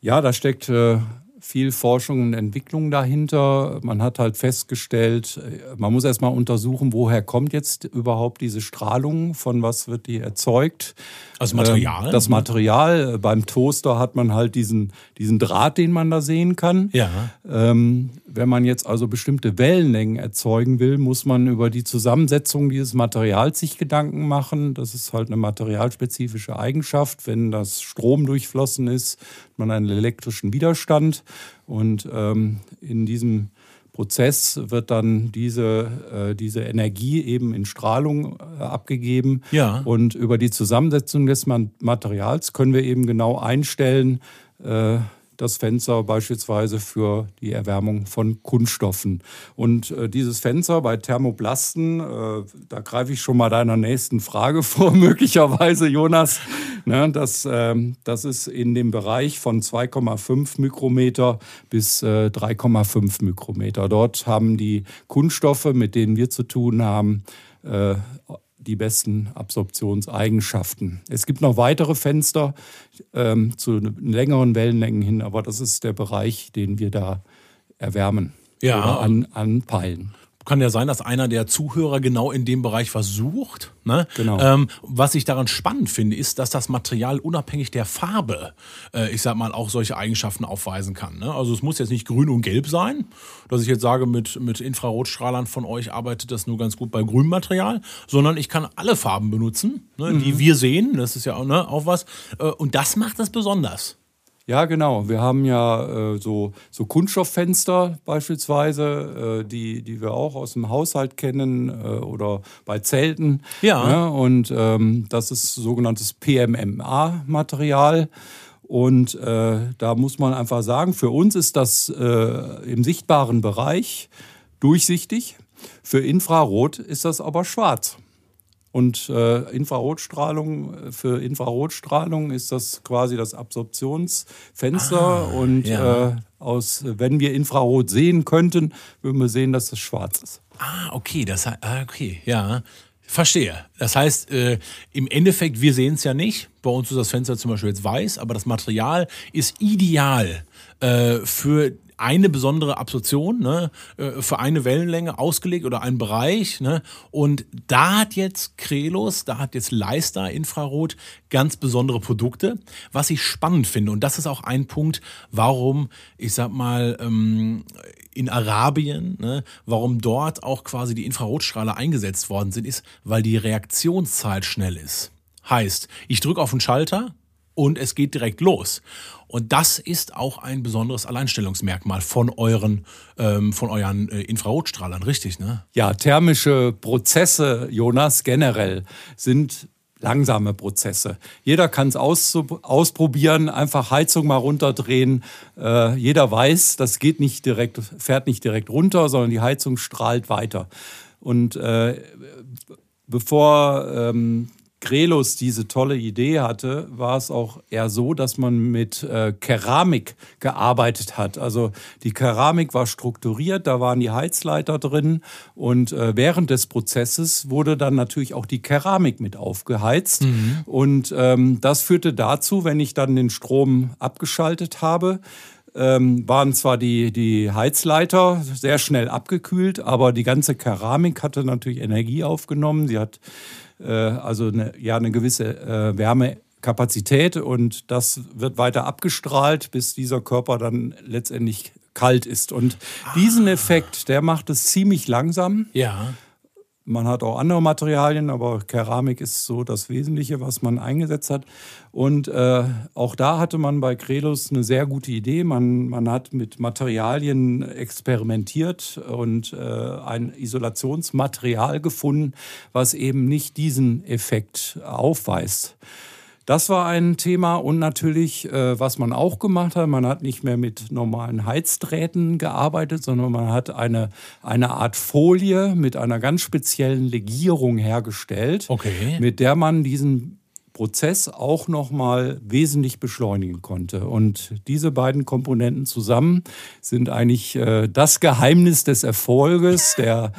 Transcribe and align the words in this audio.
Ja, 0.00 0.20
da 0.22 0.32
steckt 0.32 0.68
äh, 0.70 0.98
viel 1.40 1.72
Forschung 1.72 2.20
und 2.22 2.34
Entwicklung 2.34 2.90
dahinter. 2.90 3.80
Man 3.82 4.02
hat 4.02 4.18
halt 4.18 4.36
festgestellt, 4.36 5.40
man 5.76 5.92
muss 5.92 6.04
erstmal 6.04 6.32
untersuchen, 6.32 6.92
woher 6.92 7.22
kommt 7.22 7.52
jetzt 7.52 7.84
überhaupt 7.84 8.40
diese 8.40 8.60
Strahlung, 8.60 9.34
von 9.34 9.62
was 9.62 9.88
wird 9.88 10.06
die 10.06 10.18
erzeugt. 10.18 10.94
Also 11.38 11.56
Material? 11.56 12.10
Das 12.10 12.28
Material. 12.28 13.18
Beim 13.18 13.46
Toaster 13.46 13.98
hat 13.98 14.16
man 14.16 14.34
halt 14.34 14.54
diesen, 14.54 14.92
diesen 15.18 15.38
Draht, 15.38 15.78
den 15.78 15.92
man 15.92 16.10
da 16.10 16.20
sehen 16.20 16.56
kann. 16.56 16.90
Ja. 16.92 17.08
Ähm, 17.48 18.10
wenn 18.26 18.48
man 18.48 18.64
jetzt 18.64 18.86
also 18.86 19.06
bestimmte 19.06 19.58
Wellenlängen 19.58 20.16
erzeugen 20.16 20.80
will, 20.80 20.98
muss 20.98 21.24
man 21.24 21.46
über 21.46 21.70
die 21.70 21.84
Zusammensetzung 21.84 22.70
dieses 22.70 22.94
Materials 22.94 23.60
sich 23.60 23.78
Gedanken 23.78 24.26
machen. 24.26 24.74
Das 24.74 24.94
ist 24.94 25.12
halt 25.12 25.28
eine 25.28 25.36
materialspezifische 25.36 26.58
Eigenschaft. 26.58 27.26
Wenn 27.26 27.50
das 27.50 27.82
Strom 27.82 28.26
durchflossen 28.26 28.88
ist, 28.88 29.18
man 29.58 29.70
einen 29.70 29.88
elektrischen 29.88 30.52
Widerstand. 30.52 31.24
Und 31.66 32.08
ähm, 32.12 32.60
in 32.80 33.06
diesem 33.06 33.50
Prozess 33.92 34.60
wird 34.62 34.92
dann 34.92 35.32
diese, 35.32 36.30
äh, 36.30 36.34
diese 36.36 36.60
Energie 36.60 37.20
eben 37.24 37.52
in 37.52 37.64
Strahlung 37.64 38.38
äh, 38.38 38.62
abgegeben. 38.62 39.42
Ja. 39.50 39.80
Und 39.84 40.14
über 40.14 40.38
die 40.38 40.50
Zusammensetzung 40.50 41.26
des 41.26 41.46
Materials 41.46 42.52
können 42.52 42.72
wir 42.74 42.84
eben 42.84 43.06
genau 43.06 43.38
einstellen, 43.38 44.20
äh, 44.62 44.98
das 45.38 45.56
Fenster 45.56 46.02
beispielsweise 46.02 46.80
für 46.80 47.28
die 47.40 47.52
Erwärmung 47.52 48.06
von 48.06 48.42
Kunststoffen. 48.42 49.22
Und 49.56 49.92
äh, 49.92 50.08
dieses 50.10 50.40
Fenster 50.40 50.82
bei 50.82 50.96
Thermoplasten, 50.96 52.00
äh, 52.00 52.44
da 52.68 52.80
greife 52.80 53.12
ich 53.12 53.22
schon 53.22 53.38
mal 53.38 53.48
deiner 53.48 53.76
nächsten 53.76 54.20
Frage 54.20 54.62
vor, 54.62 54.90
möglicherweise, 54.90 55.86
Jonas. 55.86 56.40
Ne, 56.84 57.10
das, 57.10 57.44
äh, 57.44 57.74
das 58.04 58.24
ist 58.24 58.48
in 58.48 58.74
dem 58.74 58.90
Bereich 58.90 59.38
von 59.38 59.62
2,5 59.62 60.60
Mikrometer 60.60 61.38
bis 61.70 62.02
3,5 62.02 63.22
äh, 63.22 63.24
Mikrometer. 63.24 63.88
Dort 63.88 64.26
haben 64.26 64.56
die 64.56 64.82
Kunststoffe, 65.06 65.72
mit 65.72 65.94
denen 65.94 66.16
wir 66.16 66.30
zu 66.30 66.42
tun 66.42 66.82
haben, 66.82 67.22
äh, 67.62 67.94
die 68.68 68.76
besten 68.76 69.30
Absorptionseigenschaften. 69.34 71.00
Es 71.08 71.24
gibt 71.24 71.40
noch 71.40 71.56
weitere 71.56 71.94
Fenster 71.94 72.54
ähm, 73.14 73.56
zu 73.56 73.78
längeren 73.78 74.54
Wellenlängen 74.54 75.00
hin, 75.00 75.22
aber 75.22 75.42
das 75.42 75.60
ist 75.60 75.84
der 75.84 75.94
Bereich, 75.94 76.52
den 76.52 76.78
wir 76.78 76.90
da 76.90 77.22
erwärmen 77.78 78.34
ja. 78.62 78.78
oder 78.78 79.00
an, 79.00 79.26
anpeilen 79.32 80.14
kann 80.48 80.60
ja 80.62 80.70
sein, 80.70 80.88
dass 80.88 81.02
einer 81.02 81.28
der 81.28 81.46
Zuhörer 81.46 82.00
genau 82.00 82.32
in 82.32 82.46
dem 82.46 82.62
Bereich 82.62 82.90
versucht. 82.90 83.72
Ne? 83.84 84.08
Genau. 84.16 84.40
Ähm, 84.40 84.68
was 84.82 85.14
ich 85.14 85.24
daran 85.24 85.46
spannend 85.46 85.90
finde, 85.90 86.16
ist, 86.16 86.38
dass 86.38 86.48
das 86.48 86.68
Material 86.70 87.18
unabhängig 87.18 87.70
der 87.70 87.84
Farbe, 87.84 88.54
äh, 88.94 89.10
ich 89.10 89.20
sag 89.20 89.36
mal, 89.36 89.52
auch 89.52 89.68
solche 89.68 89.96
Eigenschaften 89.96 90.46
aufweisen 90.46 90.94
kann. 90.94 91.18
Ne? 91.18 91.32
Also 91.32 91.52
es 91.52 91.62
muss 91.62 91.78
jetzt 91.78 91.90
nicht 91.90 92.06
grün 92.06 92.30
und 92.30 92.42
gelb 92.42 92.66
sein, 92.66 93.04
dass 93.48 93.60
ich 93.60 93.68
jetzt 93.68 93.82
sage, 93.82 94.06
mit, 94.06 94.40
mit 94.40 94.60
Infrarotstrahlern 94.60 95.46
von 95.46 95.66
euch 95.66 95.92
arbeitet 95.92 96.32
das 96.32 96.46
nur 96.46 96.56
ganz 96.56 96.76
gut 96.76 96.90
bei 96.90 97.02
grünem 97.02 97.28
Material, 97.28 97.82
sondern 98.06 98.38
ich 98.38 98.48
kann 98.48 98.66
alle 98.74 98.96
Farben 98.96 99.30
benutzen, 99.30 99.90
ne, 99.98 100.14
mhm. 100.14 100.22
die 100.22 100.38
wir 100.38 100.54
sehen. 100.54 100.96
Das 100.96 101.14
ist 101.14 101.26
ja 101.26 101.36
auch, 101.36 101.44
ne, 101.44 101.68
auch 101.68 101.84
was. 101.84 102.06
Äh, 102.38 102.44
und 102.44 102.74
das 102.74 102.96
macht 102.96 103.18
das 103.18 103.28
besonders. 103.28 103.98
Ja, 104.48 104.64
genau. 104.64 105.08
Wir 105.10 105.20
haben 105.20 105.44
ja 105.44 106.14
äh, 106.14 106.18
so, 106.18 106.54
so 106.70 106.86
Kunststofffenster 106.86 107.98
beispielsweise, 108.06 109.42
äh, 109.42 109.44
die, 109.46 109.82
die 109.82 110.00
wir 110.00 110.14
auch 110.14 110.34
aus 110.34 110.54
dem 110.54 110.70
Haushalt 110.70 111.18
kennen 111.18 111.68
äh, 111.68 111.98
oder 111.98 112.40
bei 112.64 112.78
Zelten. 112.78 113.42
Ja. 113.60 113.86
Ne? 113.86 114.10
Und 114.10 114.50
ähm, 114.56 115.04
das 115.10 115.30
ist 115.30 115.54
sogenanntes 115.54 116.14
PMMA-Material. 116.14 118.08
Und 118.62 119.16
äh, 119.16 119.60
da 119.76 119.94
muss 119.94 120.18
man 120.18 120.32
einfach 120.32 120.62
sagen, 120.62 120.94
für 120.94 121.10
uns 121.10 121.34
ist 121.34 121.54
das 121.56 121.90
äh, 121.90 122.72
im 122.72 122.82
sichtbaren 122.84 123.42
Bereich 123.42 124.08
durchsichtig. 124.60 125.36
Für 125.82 126.00
Infrarot 126.00 126.78
ist 126.78 127.04
das 127.04 127.20
aber 127.20 127.44
schwarz. 127.44 127.98
Und 128.78 129.08
äh, 129.08 129.50
Infrarotstrahlung, 129.50 130.74
äh, 130.74 130.92
für 130.92 131.20
Infrarotstrahlung 131.20 132.30
ist 132.30 132.52
das 132.52 132.84
quasi 132.84 133.16
das 133.16 133.34
Absorptionsfenster. 133.34 135.00
Ah, 135.00 135.24
und 135.24 135.66
ja. 135.66 136.10
äh, 136.10 136.16
aus, 136.38 136.84
wenn 136.84 137.18
wir 137.18 137.34
Infrarot 137.34 137.90
sehen 137.90 138.24
könnten, 138.24 138.72
würden 139.02 139.18
wir 139.18 139.28
sehen, 139.28 139.52
dass 139.52 139.70
das 139.70 139.80
schwarz 139.80 140.22
ist. 140.22 140.42
Ah, 140.58 140.90
okay, 140.92 141.24
das 141.24 141.48
ah, 141.48 141.58
okay, 141.82 142.20
ja. 142.24 142.62
Verstehe. 143.02 143.64
Das 143.78 143.96
heißt, 143.96 144.30
äh, 144.30 144.60
im 144.92 145.08
Endeffekt, 145.08 145.60
wir 145.60 145.74
sehen 145.74 145.94
es 145.94 146.04
ja 146.04 146.14
nicht. 146.14 146.48
Bei 146.62 146.70
uns 146.70 146.88
ist 146.88 146.98
das 146.98 147.10
Fenster 147.10 147.36
zum 147.36 147.50
Beispiel 147.50 147.70
jetzt 147.70 147.82
weiß, 147.82 148.18
aber 148.18 148.32
das 148.32 148.46
Material 148.46 149.08
ist 149.32 149.60
ideal 149.60 150.44
äh, 150.78 151.16
für 151.24 151.72
eine 151.98 152.28
besondere 152.28 152.78
Absorption 152.78 153.40
ne, 153.40 153.70
äh, 153.96 154.22
für 154.22 154.38
eine 154.38 154.64
Wellenlänge 154.64 155.18
ausgelegt 155.18 155.66
oder 155.66 155.82
einen 155.82 155.98
Bereich. 155.98 156.60
Ne? 156.60 156.82
Und 157.10 157.44
da 157.66 157.98
hat 158.00 158.14
jetzt 158.14 158.56
Krelos, 158.56 159.24
da 159.24 159.38
hat 159.38 159.54
jetzt 159.54 159.70
Leister 159.70 160.30
Infrarot 160.30 160.96
ganz 161.30 161.56
besondere 161.56 162.00
Produkte, 162.00 162.58
was 162.92 163.10
ich 163.10 163.22
spannend 163.22 163.66
finde. 163.66 163.92
Und 163.92 164.00
das 164.00 164.18
ist 164.18 164.26
auch 164.26 164.42
ein 164.42 164.66
Punkt, 164.66 165.00
warum, 165.30 165.88
ich 166.16 166.34
sag 166.34 166.50
mal, 166.50 166.96
ähm, 167.00 167.64
in 168.14 168.28
Arabien, 168.28 169.16
ne, 169.20 169.44
warum 169.66 170.00
dort 170.00 170.42
auch 170.42 170.64
quasi 170.64 170.94
die 170.94 171.06
Infrarotstrahler 171.06 171.76
eingesetzt 171.76 172.30
worden 172.30 172.52
sind, 172.52 172.66
ist, 172.66 172.82
weil 173.04 173.22
die 173.22 173.36
Reaktionszeit 173.36 174.44
schnell 174.44 174.76
ist. 174.76 175.12
Heißt, 175.48 175.88
ich 176.08 176.20
drücke 176.20 176.40
auf 176.40 176.50
den 176.50 176.60
Schalter 176.60 177.14
und 177.58 177.76
es 177.76 177.96
geht 177.96 178.14
direkt 178.14 178.40
los. 178.40 178.82
Und 179.26 179.52
das 179.52 179.80
ist 179.80 180.14
auch 180.14 180.38
ein 180.38 180.62
besonderes 180.62 181.06
Alleinstellungsmerkmal 181.06 182.00
von 182.00 182.30
euren, 182.30 182.86
ähm, 183.18 183.52
von 183.52 183.68
euren 183.68 184.08
äh, 184.10 184.20
Infrarotstrahlern, 184.20 185.02
richtig, 185.02 185.40
ne? 185.40 185.64
Ja, 185.74 185.92
thermische 185.92 186.72
Prozesse, 186.80 187.66
Jonas, 187.72 188.22
generell 188.22 188.84
sind 189.16 189.66
langsame 189.98 190.54
Prozesse. 190.54 191.18
Jeder 191.42 191.66
kann 191.66 191.88
es 191.88 191.96
ausprobieren, 191.96 193.48
einfach 193.48 193.90
Heizung 193.90 194.28
mal 194.28 194.36
runterdrehen. 194.36 195.24
Äh, 195.58 195.96
jeder 195.96 196.30
weiß, 196.30 196.76
das 196.76 197.00
geht 197.00 197.18
nicht 197.18 197.44
direkt, 197.44 197.80
fährt 197.98 198.28
nicht 198.28 198.44
direkt 198.44 198.70
runter, 198.70 199.08
sondern 199.08 199.30
die 199.30 199.40
Heizung 199.40 199.78
strahlt 199.78 200.28
weiter. 200.28 200.68
Und 201.18 201.56
äh, 201.56 202.00
bevor 203.08 203.88
ähm, 203.92 204.50
Grelus 204.80 205.34
diese 205.34 205.66
tolle 205.66 205.96
Idee 205.96 206.40
hatte, 206.40 206.86
war 206.90 207.16
es 207.16 207.30
auch 207.30 207.60
eher 207.68 207.90
so, 207.90 208.14
dass 208.14 208.38
man 208.38 208.58
mit 208.58 209.02
äh, 209.02 209.32
Keramik 209.32 210.14
gearbeitet 210.38 211.18
hat. 211.18 211.36
Also 211.36 211.72
die 212.04 212.12
Keramik 212.12 212.74
war 212.74 212.86
strukturiert, 212.86 213.66
da 213.66 213.80
waren 213.80 213.98
die 213.98 214.10
Heizleiter 214.10 214.78
drin 214.78 215.22
und 215.56 215.92
äh, 215.92 216.16
während 216.16 216.50
des 216.50 216.66
Prozesses 216.66 217.50
wurde 217.50 217.76
dann 217.76 217.96
natürlich 217.96 218.34
auch 218.34 218.46
die 218.46 218.62
Keramik 218.62 219.18
mit 219.20 219.36
aufgeheizt. 219.36 220.22
Mhm. 220.22 220.58
Und 220.66 221.14
ähm, 221.16 221.60
das 221.60 221.82
führte 221.82 222.12
dazu, 222.12 222.64
wenn 222.64 222.78
ich 222.78 222.94
dann 222.94 223.16
den 223.16 223.30
Strom 223.30 223.90
abgeschaltet 223.98 224.80
habe, 224.80 225.20
ähm, 225.74 226.28
waren 226.28 226.52
zwar 226.52 226.76
die, 226.76 227.12
die 227.12 227.50
Heizleiter 227.50 228.42
sehr 228.42 228.78
schnell 228.78 229.08
abgekühlt, 229.08 229.80
aber 229.80 230.12
die 230.12 230.22
ganze 230.22 230.54
Keramik 230.54 231.22
hatte 231.22 231.44
natürlich 231.44 231.80
Energie 231.80 232.24
aufgenommen. 232.24 232.88
Sie 232.88 232.98
hat 232.98 233.20
also 233.84 234.48
eine, 234.48 234.72
ja, 234.78 234.96
eine 234.96 235.10
gewisse 235.10 235.56
äh, 235.56 235.96
Wärmekapazität 235.96 237.36
und 237.36 237.90
das 237.90 238.20
wird 238.34 238.58
weiter 238.58 238.84
abgestrahlt, 238.84 239.70
bis 239.70 239.94
dieser 239.94 240.20
Körper 240.20 240.58
dann 240.58 240.94
letztendlich 241.04 241.72
kalt 241.94 242.26
ist. 242.26 242.52
Und 242.52 242.78
diesen 243.16 243.48
Effekt, 243.48 244.08
der 244.08 244.22
macht 244.22 244.50
es 244.50 244.64
ziemlich 244.66 245.08
langsam. 245.08 245.66
Ja. 245.72 246.14
Man 246.88 247.06
hat 247.06 247.22
auch 247.22 247.38
andere 247.38 247.60
Materialien, 247.60 248.30
aber 248.30 248.60
Keramik 248.60 249.20
ist 249.20 249.44
so 249.44 249.62
das 249.62 249.90
Wesentliche, 249.90 250.40
was 250.40 250.62
man 250.62 250.78
eingesetzt 250.78 251.28
hat. 251.28 251.44
Und 251.92 252.28
äh, 252.28 252.64
auch 252.94 253.14
da 253.14 253.38
hatte 253.38 253.58
man 253.58 253.80
bei 253.80 253.94
Credos 253.94 254.50
eine 254.50 254.64
sehr 254.64 254.86
gute 254.86 255.12
Idee. 255.12 255.44
Man, 255.44 255.88
man 255.88 256.08
hat 256.08 256.32
mit 256.32 256.58
Materialien 256.58 257.60
experimentiert 257.60 258.98
und 259.06 259.52
äh, 259.52 259.58
ein 259.58 260.32
Isolationsmaterial 260.34 261.80
gefunden, 261.80 262.32
was 262.72 262.94
eben 262.94 263.26
nicht 263.26 263.58
diesen 263.58 264.02
Effekt 264.06 264.80
aufweist. 264.82 265.76
Das 266.48 266.70
war 266.70 266.86
ein 266.86 267.18
Thema 267.18 267.56
und 267.56 267.78
natürlich, 267.78 268.50
äh, 268.50 268.80
was 268.80 268.96
man 268.96 269.12
auch 269.12 269.38
gemacht 269.38 269.76
hat, 269.76 269.86
man 269.86 270.06
hat 270.06 270.22
nicht 270.22 270.44
mehr 270.44 270.56
mit 270.56 270.90
normalen 270.90 271.44
Heizdrähten 271.44 272.38
gearbeitet, 272.38 273.04
sondern 273.04 273.30
man 273.32 273.48
hat 273.48 273.68
eine, 273.68 274.08
eine 274.42 274.70
Art 274.70 274.96
Folie 274.96 275.74
mit 275.74 275.94
einer 275.94 276.18
ganz 276.18 276.40
speziellen 276.40 277.06
Legierung 277.06 277.76
hergestellt, 277.76 278.64
okay. 278.68 279.18
mit 279.20 279.40
der 279.40 279.56
man 279.56 279.84
diesen 279.84 280.38
Prozess 280.72 281.28
auch 281.28 281.68
noch 281.68 281.90
mal 281.90 282.40
wesentlich 282.42 282.98
beschleunigen 282.98 283.60
konnte. 283.60 284.06
Und 284.06 284.54
diese 284.68 284.90
beiden 284.90 285.26
Komponenten 285.26 285.84
zusammen 285.84 286.44
sind 286.80 287.10
eigentlich 287.10 287.56
äh, 287.56 287.88
das 287.88 288.20
Geheimnis 288.20 288.84
des 288.84 289.02
Erfolges 289.02 289.96
der 289.98 290.32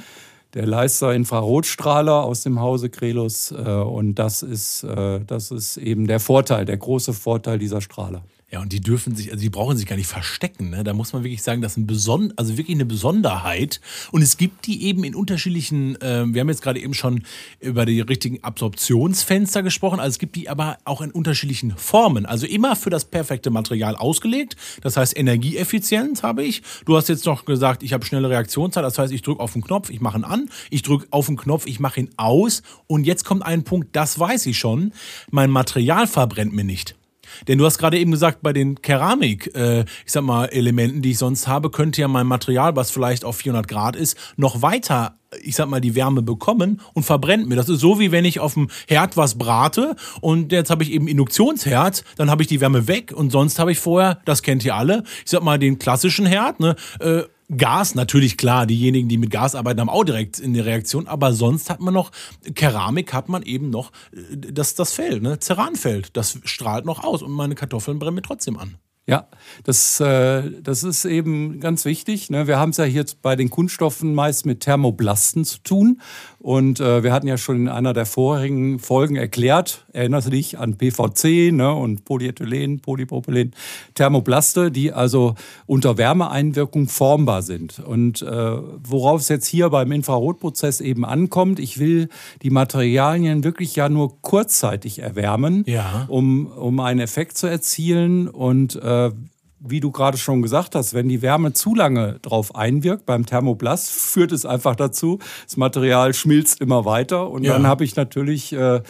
der 0.54 0.66
Leister 0.66 1.14
Infrarotstrahler 1.14 2.24
aus 2.24 2.44
dem 2.44 2.60
Hause 2.60 2.90
Krelus. 2.90 3.52
Äh, 3.52 3.56
und 3.56 4.16
das 4.16 4.42
ist, 4.42 4.84
äh, 4.84 5.22
das 5.26 5.52
ist 5.52 5.78
eben 5.78 6.08
der 6.08 6.20
Vorteil, 6.20 6.66
der 6.66 6.78
große 6.78 7.14
Vorteil 7.14 7.60
dieser 7.60 7.82
Strahler. 7.82 8.24
Ja, 8.52 8.62
und 8.62 8.74
die 8.74 8.82
dürfen 8.82 9.16
sich, 9.16 9.32
also 9.32 9.42
die 9.42 9.52
brauchen 9.52 9.78
sich 9.78 9.86
gar 9.86 9.96
nicht 9.96 10.08
verstecken. 10.08 10.72
Ne? 10.72 10.84
Da 10.84 10.94
muss 10.94 11.14
man 11.14 11.24
wirklich 11.24 11.44
sagen, 11.44 11.62
das 11.62 11.74
ist 11.74 11.78
ein 11.78 11.86
Beson 11.86 12.34
also 12.36 12.58
wirklich 12.58 12.76
eine 12.76 12.86
Besonderheit. 12.86 13.80
Und 14.12 14.24
es 14.24 14.38
gibt 14.38 14.66
die 14.66 14.86
eben 14.86 15.04
in 15.04 15.14
unterschiedlichen, 15.14 16.02
äh, 16.02 16.26
wir 16.26 16.42
haben 16.42 16.50
jetzt 16.50 16.64
gerade 16.64 16.80
eben 16.80 16.96
schon 16.96 17.24
über 17.60 17.86
die 17.86 18.02
richtigen 18.02 18.44
Absorptionsfenster 18.44 19.62
gesprochen, 19.62 20.00
also 20.00 20.16
es 20.16 20.20
gibt 20.20 20.36
die 20.36 20.50
aber 20.50 20.80
auch 20.84 21.02
in 21.02 21.12
unterschiedlichen 21.12 21.78
Formen. 21.78 22.26
Also 22.26 22.48
immer 22.48 22.76
für 22.76 22.90
das 22.90 23.06
perfekte 23.06 23.52
Material 23.52 23.96
ausgelegt. 23.96 24.56
Das 24.82 24.98
heißt, 24.98 25.16
Energieeffizienz 25.16 26.24
habe 26.24 26.44
ich. 26.44 26.64
Du 26.86 26.98
hast 26.98 27.08
jetzt 27.08 27.28
noch 27.28 27.46
gesagt, 27.46 27.84
ich 27.84 27.94
habe 27.94 28.04
schnelle 28.04 28.32
Reaktionszeit. 28.32 28.84
Das 28.84 28.98
heißt, 28.98 29.14
ich 29.14 29.22
drücke 29.22 29.42
auf 29.42 29.54
den 29.54 29.62
Knopf, 29.62 29.92
ich 29.92 30.02
mache 30.02 30.18
ihn 30.18 30.24
an. 30.24 30.50
Ich 30.72 30.82
drücke 30.82 31.08
auf 31.12 31.28
den 31.28 31.38
Knopf, 31.38 31.68
ich 31.68 31.80
mache 31.80 32.00
ihn 32.00 32.10
aus. 32.18 32.64
Und 32.88 33.06
jetzt 33.06 33.26
kommt 33.26 33.44
ein 33.44 33.64
Punkt, 33.64 33.96
das 33.96 34.18
weiß 34.18 34.48
ich 34.48 34.58
schon. 34.58 34.92
Mein 35.30 35.52
Material 35.52 36.08
verbrennt 36.08 36.54
mir 36.54 36.64
nicht. 36.64 36.99
Denn 37.48 37.58
du 37.58 37.66
hast 37.66 37.78
gerade 37.78 37.98
eben 37.98 38.12
gesagt, 38.12 38.40
bei 38.42 38.54
den 38.54 38.82
Keramik, 38.82 39.54
äh, 39.56 39.82
ich 39.82 40.12
sag 40.12 40.24
mal, 40.24 40.46
Elementen, 40.46 41.02
die 41.02 41.12
ich 41.12 41.18
sonst 41.18 41.48
habe, 41.48 41.70
könnte 41.70 42.02
ja 42.02 42.08
mein 42.08 42.28
Material, 42.28 42.76
was 42.76 42.92
vielleicht 42.92 43.26
auf 43.26 43.38
400 43.38 43.68
Grad 43.68 43.96
ist, 43.96 44.18
noch 44.38 44.62
weiter 44.62 45.16
ich 45.44 45.56
sag 45.56 45.70
mal, 45.70 45.82
die 45.82 45.96
Wärme 45.96 46.22
bekommen 46.22 46.82
und 46.94 47.04
verbrennt 47.04 47.48
mir. 47.48 47.56
Das 47.56 47.70
ist 47.70 47.80
so, 47.80 48.00
wie 48.00 48.12
wenn 48.12 48.26
ich 48.26 48.40
auf 48.40 48.56
dem 48.56 48.70
Herd 48.88 49.18
was 49.18 49.38
brate 49.38 49.96
und 50.22 50.52
jetzt 50.52 50.70
habe 50.70 50.84
ich 50.84 50.92
eben 50.92 51.08
Induktionsherd, 51.08 52.04
dann 52.18 52.30
habe 52.30 52.42
ich 52.42 52.48
die 52.48 52.62
Wärme 52.62 52.88
weg 52.88 53.14
und 53.16 53.32
sonst 53.32 53.60
habe 53.60 53.72
ich 53.72 53.80
vorher, 53.80 54.22
das 54.26 54.42
kennt 54.42 54.66
ihr 54.66 54.76
alle, 54.76 55.04
ich 55.24 55.32
sag 55.32 55.44
mal, 55.44 55.60
den 55.60 55.80
klassischen 55.80 56.26
Herd, 56.26 56.60
ne, 56.60 56.76
äh, 57.00 57.24
Gas, 57.56 57.96
natürlich 57.96 58.38
klar, 58.38 58.68
diejenigen, 58.68 59.10
die 59.10 59.18
mit 59.18 59.32
Gas 59.32 59.56
arbeiten, 59.56 59.80
haben 59.80 59.90
auch 59.90 60.04
direkt 60.04 60.40
in 60.40 60.54
der 60.54 60.66
Reaktion, 60.66 61.08
aber 61.08 61.34
sonst 61.34 61.70
hat 61.70 61.80
man 61.80 61.94
noch, 61.94 62.12
Keramik 62.54 63.14
hat 63.14 63.28
man 63.28 63.42
eben 63.44 63.70
noch 63.70 63.92
äh, 64.12 64.38
das, 64.38 64.76
das 64.76 64.94
Fell, 64.94 65.20
ne? 65.20 65.40
Ceranfeld, 65.40 66.16
das 66.16 66.40
strahlt 66.44 66.86
noch 66.86 67.04
aus 67.04 67.22
und 67.24 67.32
meine 67.32 67.56
Kartoffeln 67.56 67.98
brennen 68.00 68.16
mir 68.16 68.22
trotzdem 68.22 68.58
an. 68.58 68.78
Ja, 69.10 69.28
das, 69.64 70.00
äh, 70.00 70.62
das 70.62 70.84
ist 70.84 71.04
eben 71.04 71.60
ganz 71.60 71.84
wichtig. 71.84 72.30
Ne? 72.30 72.46
Wir 72.46 72.60
haben 72.60 72.70
es 72.70 72.78
ja 72.78 72.84
hier 72.84 73.04
bei 73.24 73.36
den 73.36 73.50
Kunststoffen 73.50 74.14
meist 74.14 74.46
mit 74.46 74.60
Thermoblasten 74.60 75.46
zu 75.46 75.64
tun. 75.64 76.00
Und 76.40 76.80
äh, 76.80 77.04
wir 77.04 77.12
hatten 77.12 77.28
ja 77.28 77.38
schon 77.38 77.58
in 77.58 77.68
einer 77.68 77.92
der 77.92 78.06
vorherigen 78.06 78.80
Folgen 78.80 79.18
erklärt, 79.18 79.86
erinnerst 79.92 80.28
du 80.28 80.32
dich 80.32 80.58
an 80.58 80.78
PVC 80.78 81.52
ne? 81.52 81.74
und 81.74 82.06
Polyethylen, 82.06 82.80
Polypropylen, 82.80 83.54
Thermoblaste, 83.96 84.72
die 84.72 84.94
also 84.94 85.36
unter 85.66 85.98
Wärmeeinwirkung 85.98 86.88
formbar 86.88 87.42
sind. 87.42 87.80
Und 87.80 88.22
äh, 88.22 88.26
worauf 88.26 89.20
es 89.20 89.28
jetzt 89.28 89.48
hier 89.48 89.70
beim 89.70 89.92
Infrarotprozess 89.92 90.80
eben 90.80 91.04
ankommt, 91.04 91.60
ich 91.60 91.78
will 91.78 92.08
die 92.42 92.52
Materialien 92.52 93.44
wirklich 93.44 93.76
ja 93.76 93.90
nur 93.90 94.22
kurzzeitig 94.22 95.00
erwärmen, 95.00 95.66
ja. 95.68 96.06
um, 96.08 96.48
um 96.48 96.80
einen 96.80 97.02
Effekt 97.02 97.38
zu 97.38 97.48
erzielen. 97.48 98.30
Und 98.30 98.78
äh, 98.78 99.12
wie 99.60 99.80
du 99.80 99.92
gerade 99.92 100.18
schon 100.18 100.42
gesagt 100.42 100.76
hast, 100.76 100.94
wenn 100.94 101.08
die 101.08 101.22
Wärme 101.22 101.54
zu 101.54 101.76
lange 101.76 102.20
drauf 102.22 102.56
einwirkt 102.56 103.06
beim 103.06 103.26
Thermoblast, 103.26 103.90
führt 103.92 104.32
es 104.32 104.46
einfach 104.46 104.76
dazu, 104.76 105.20
das 105.46 105.58
Material 105.58 106.14
schmilzt 106.14 106.62
immer 106.62 106.86
weiter 106.86 107.30
und 107.30 107.44
ja. 107.44 107.54
dann 107.54 107.68
habe 107.68 107.84
ich 107.84 107.96
natürlich 107.96 108.54
äh, 108.54 108.82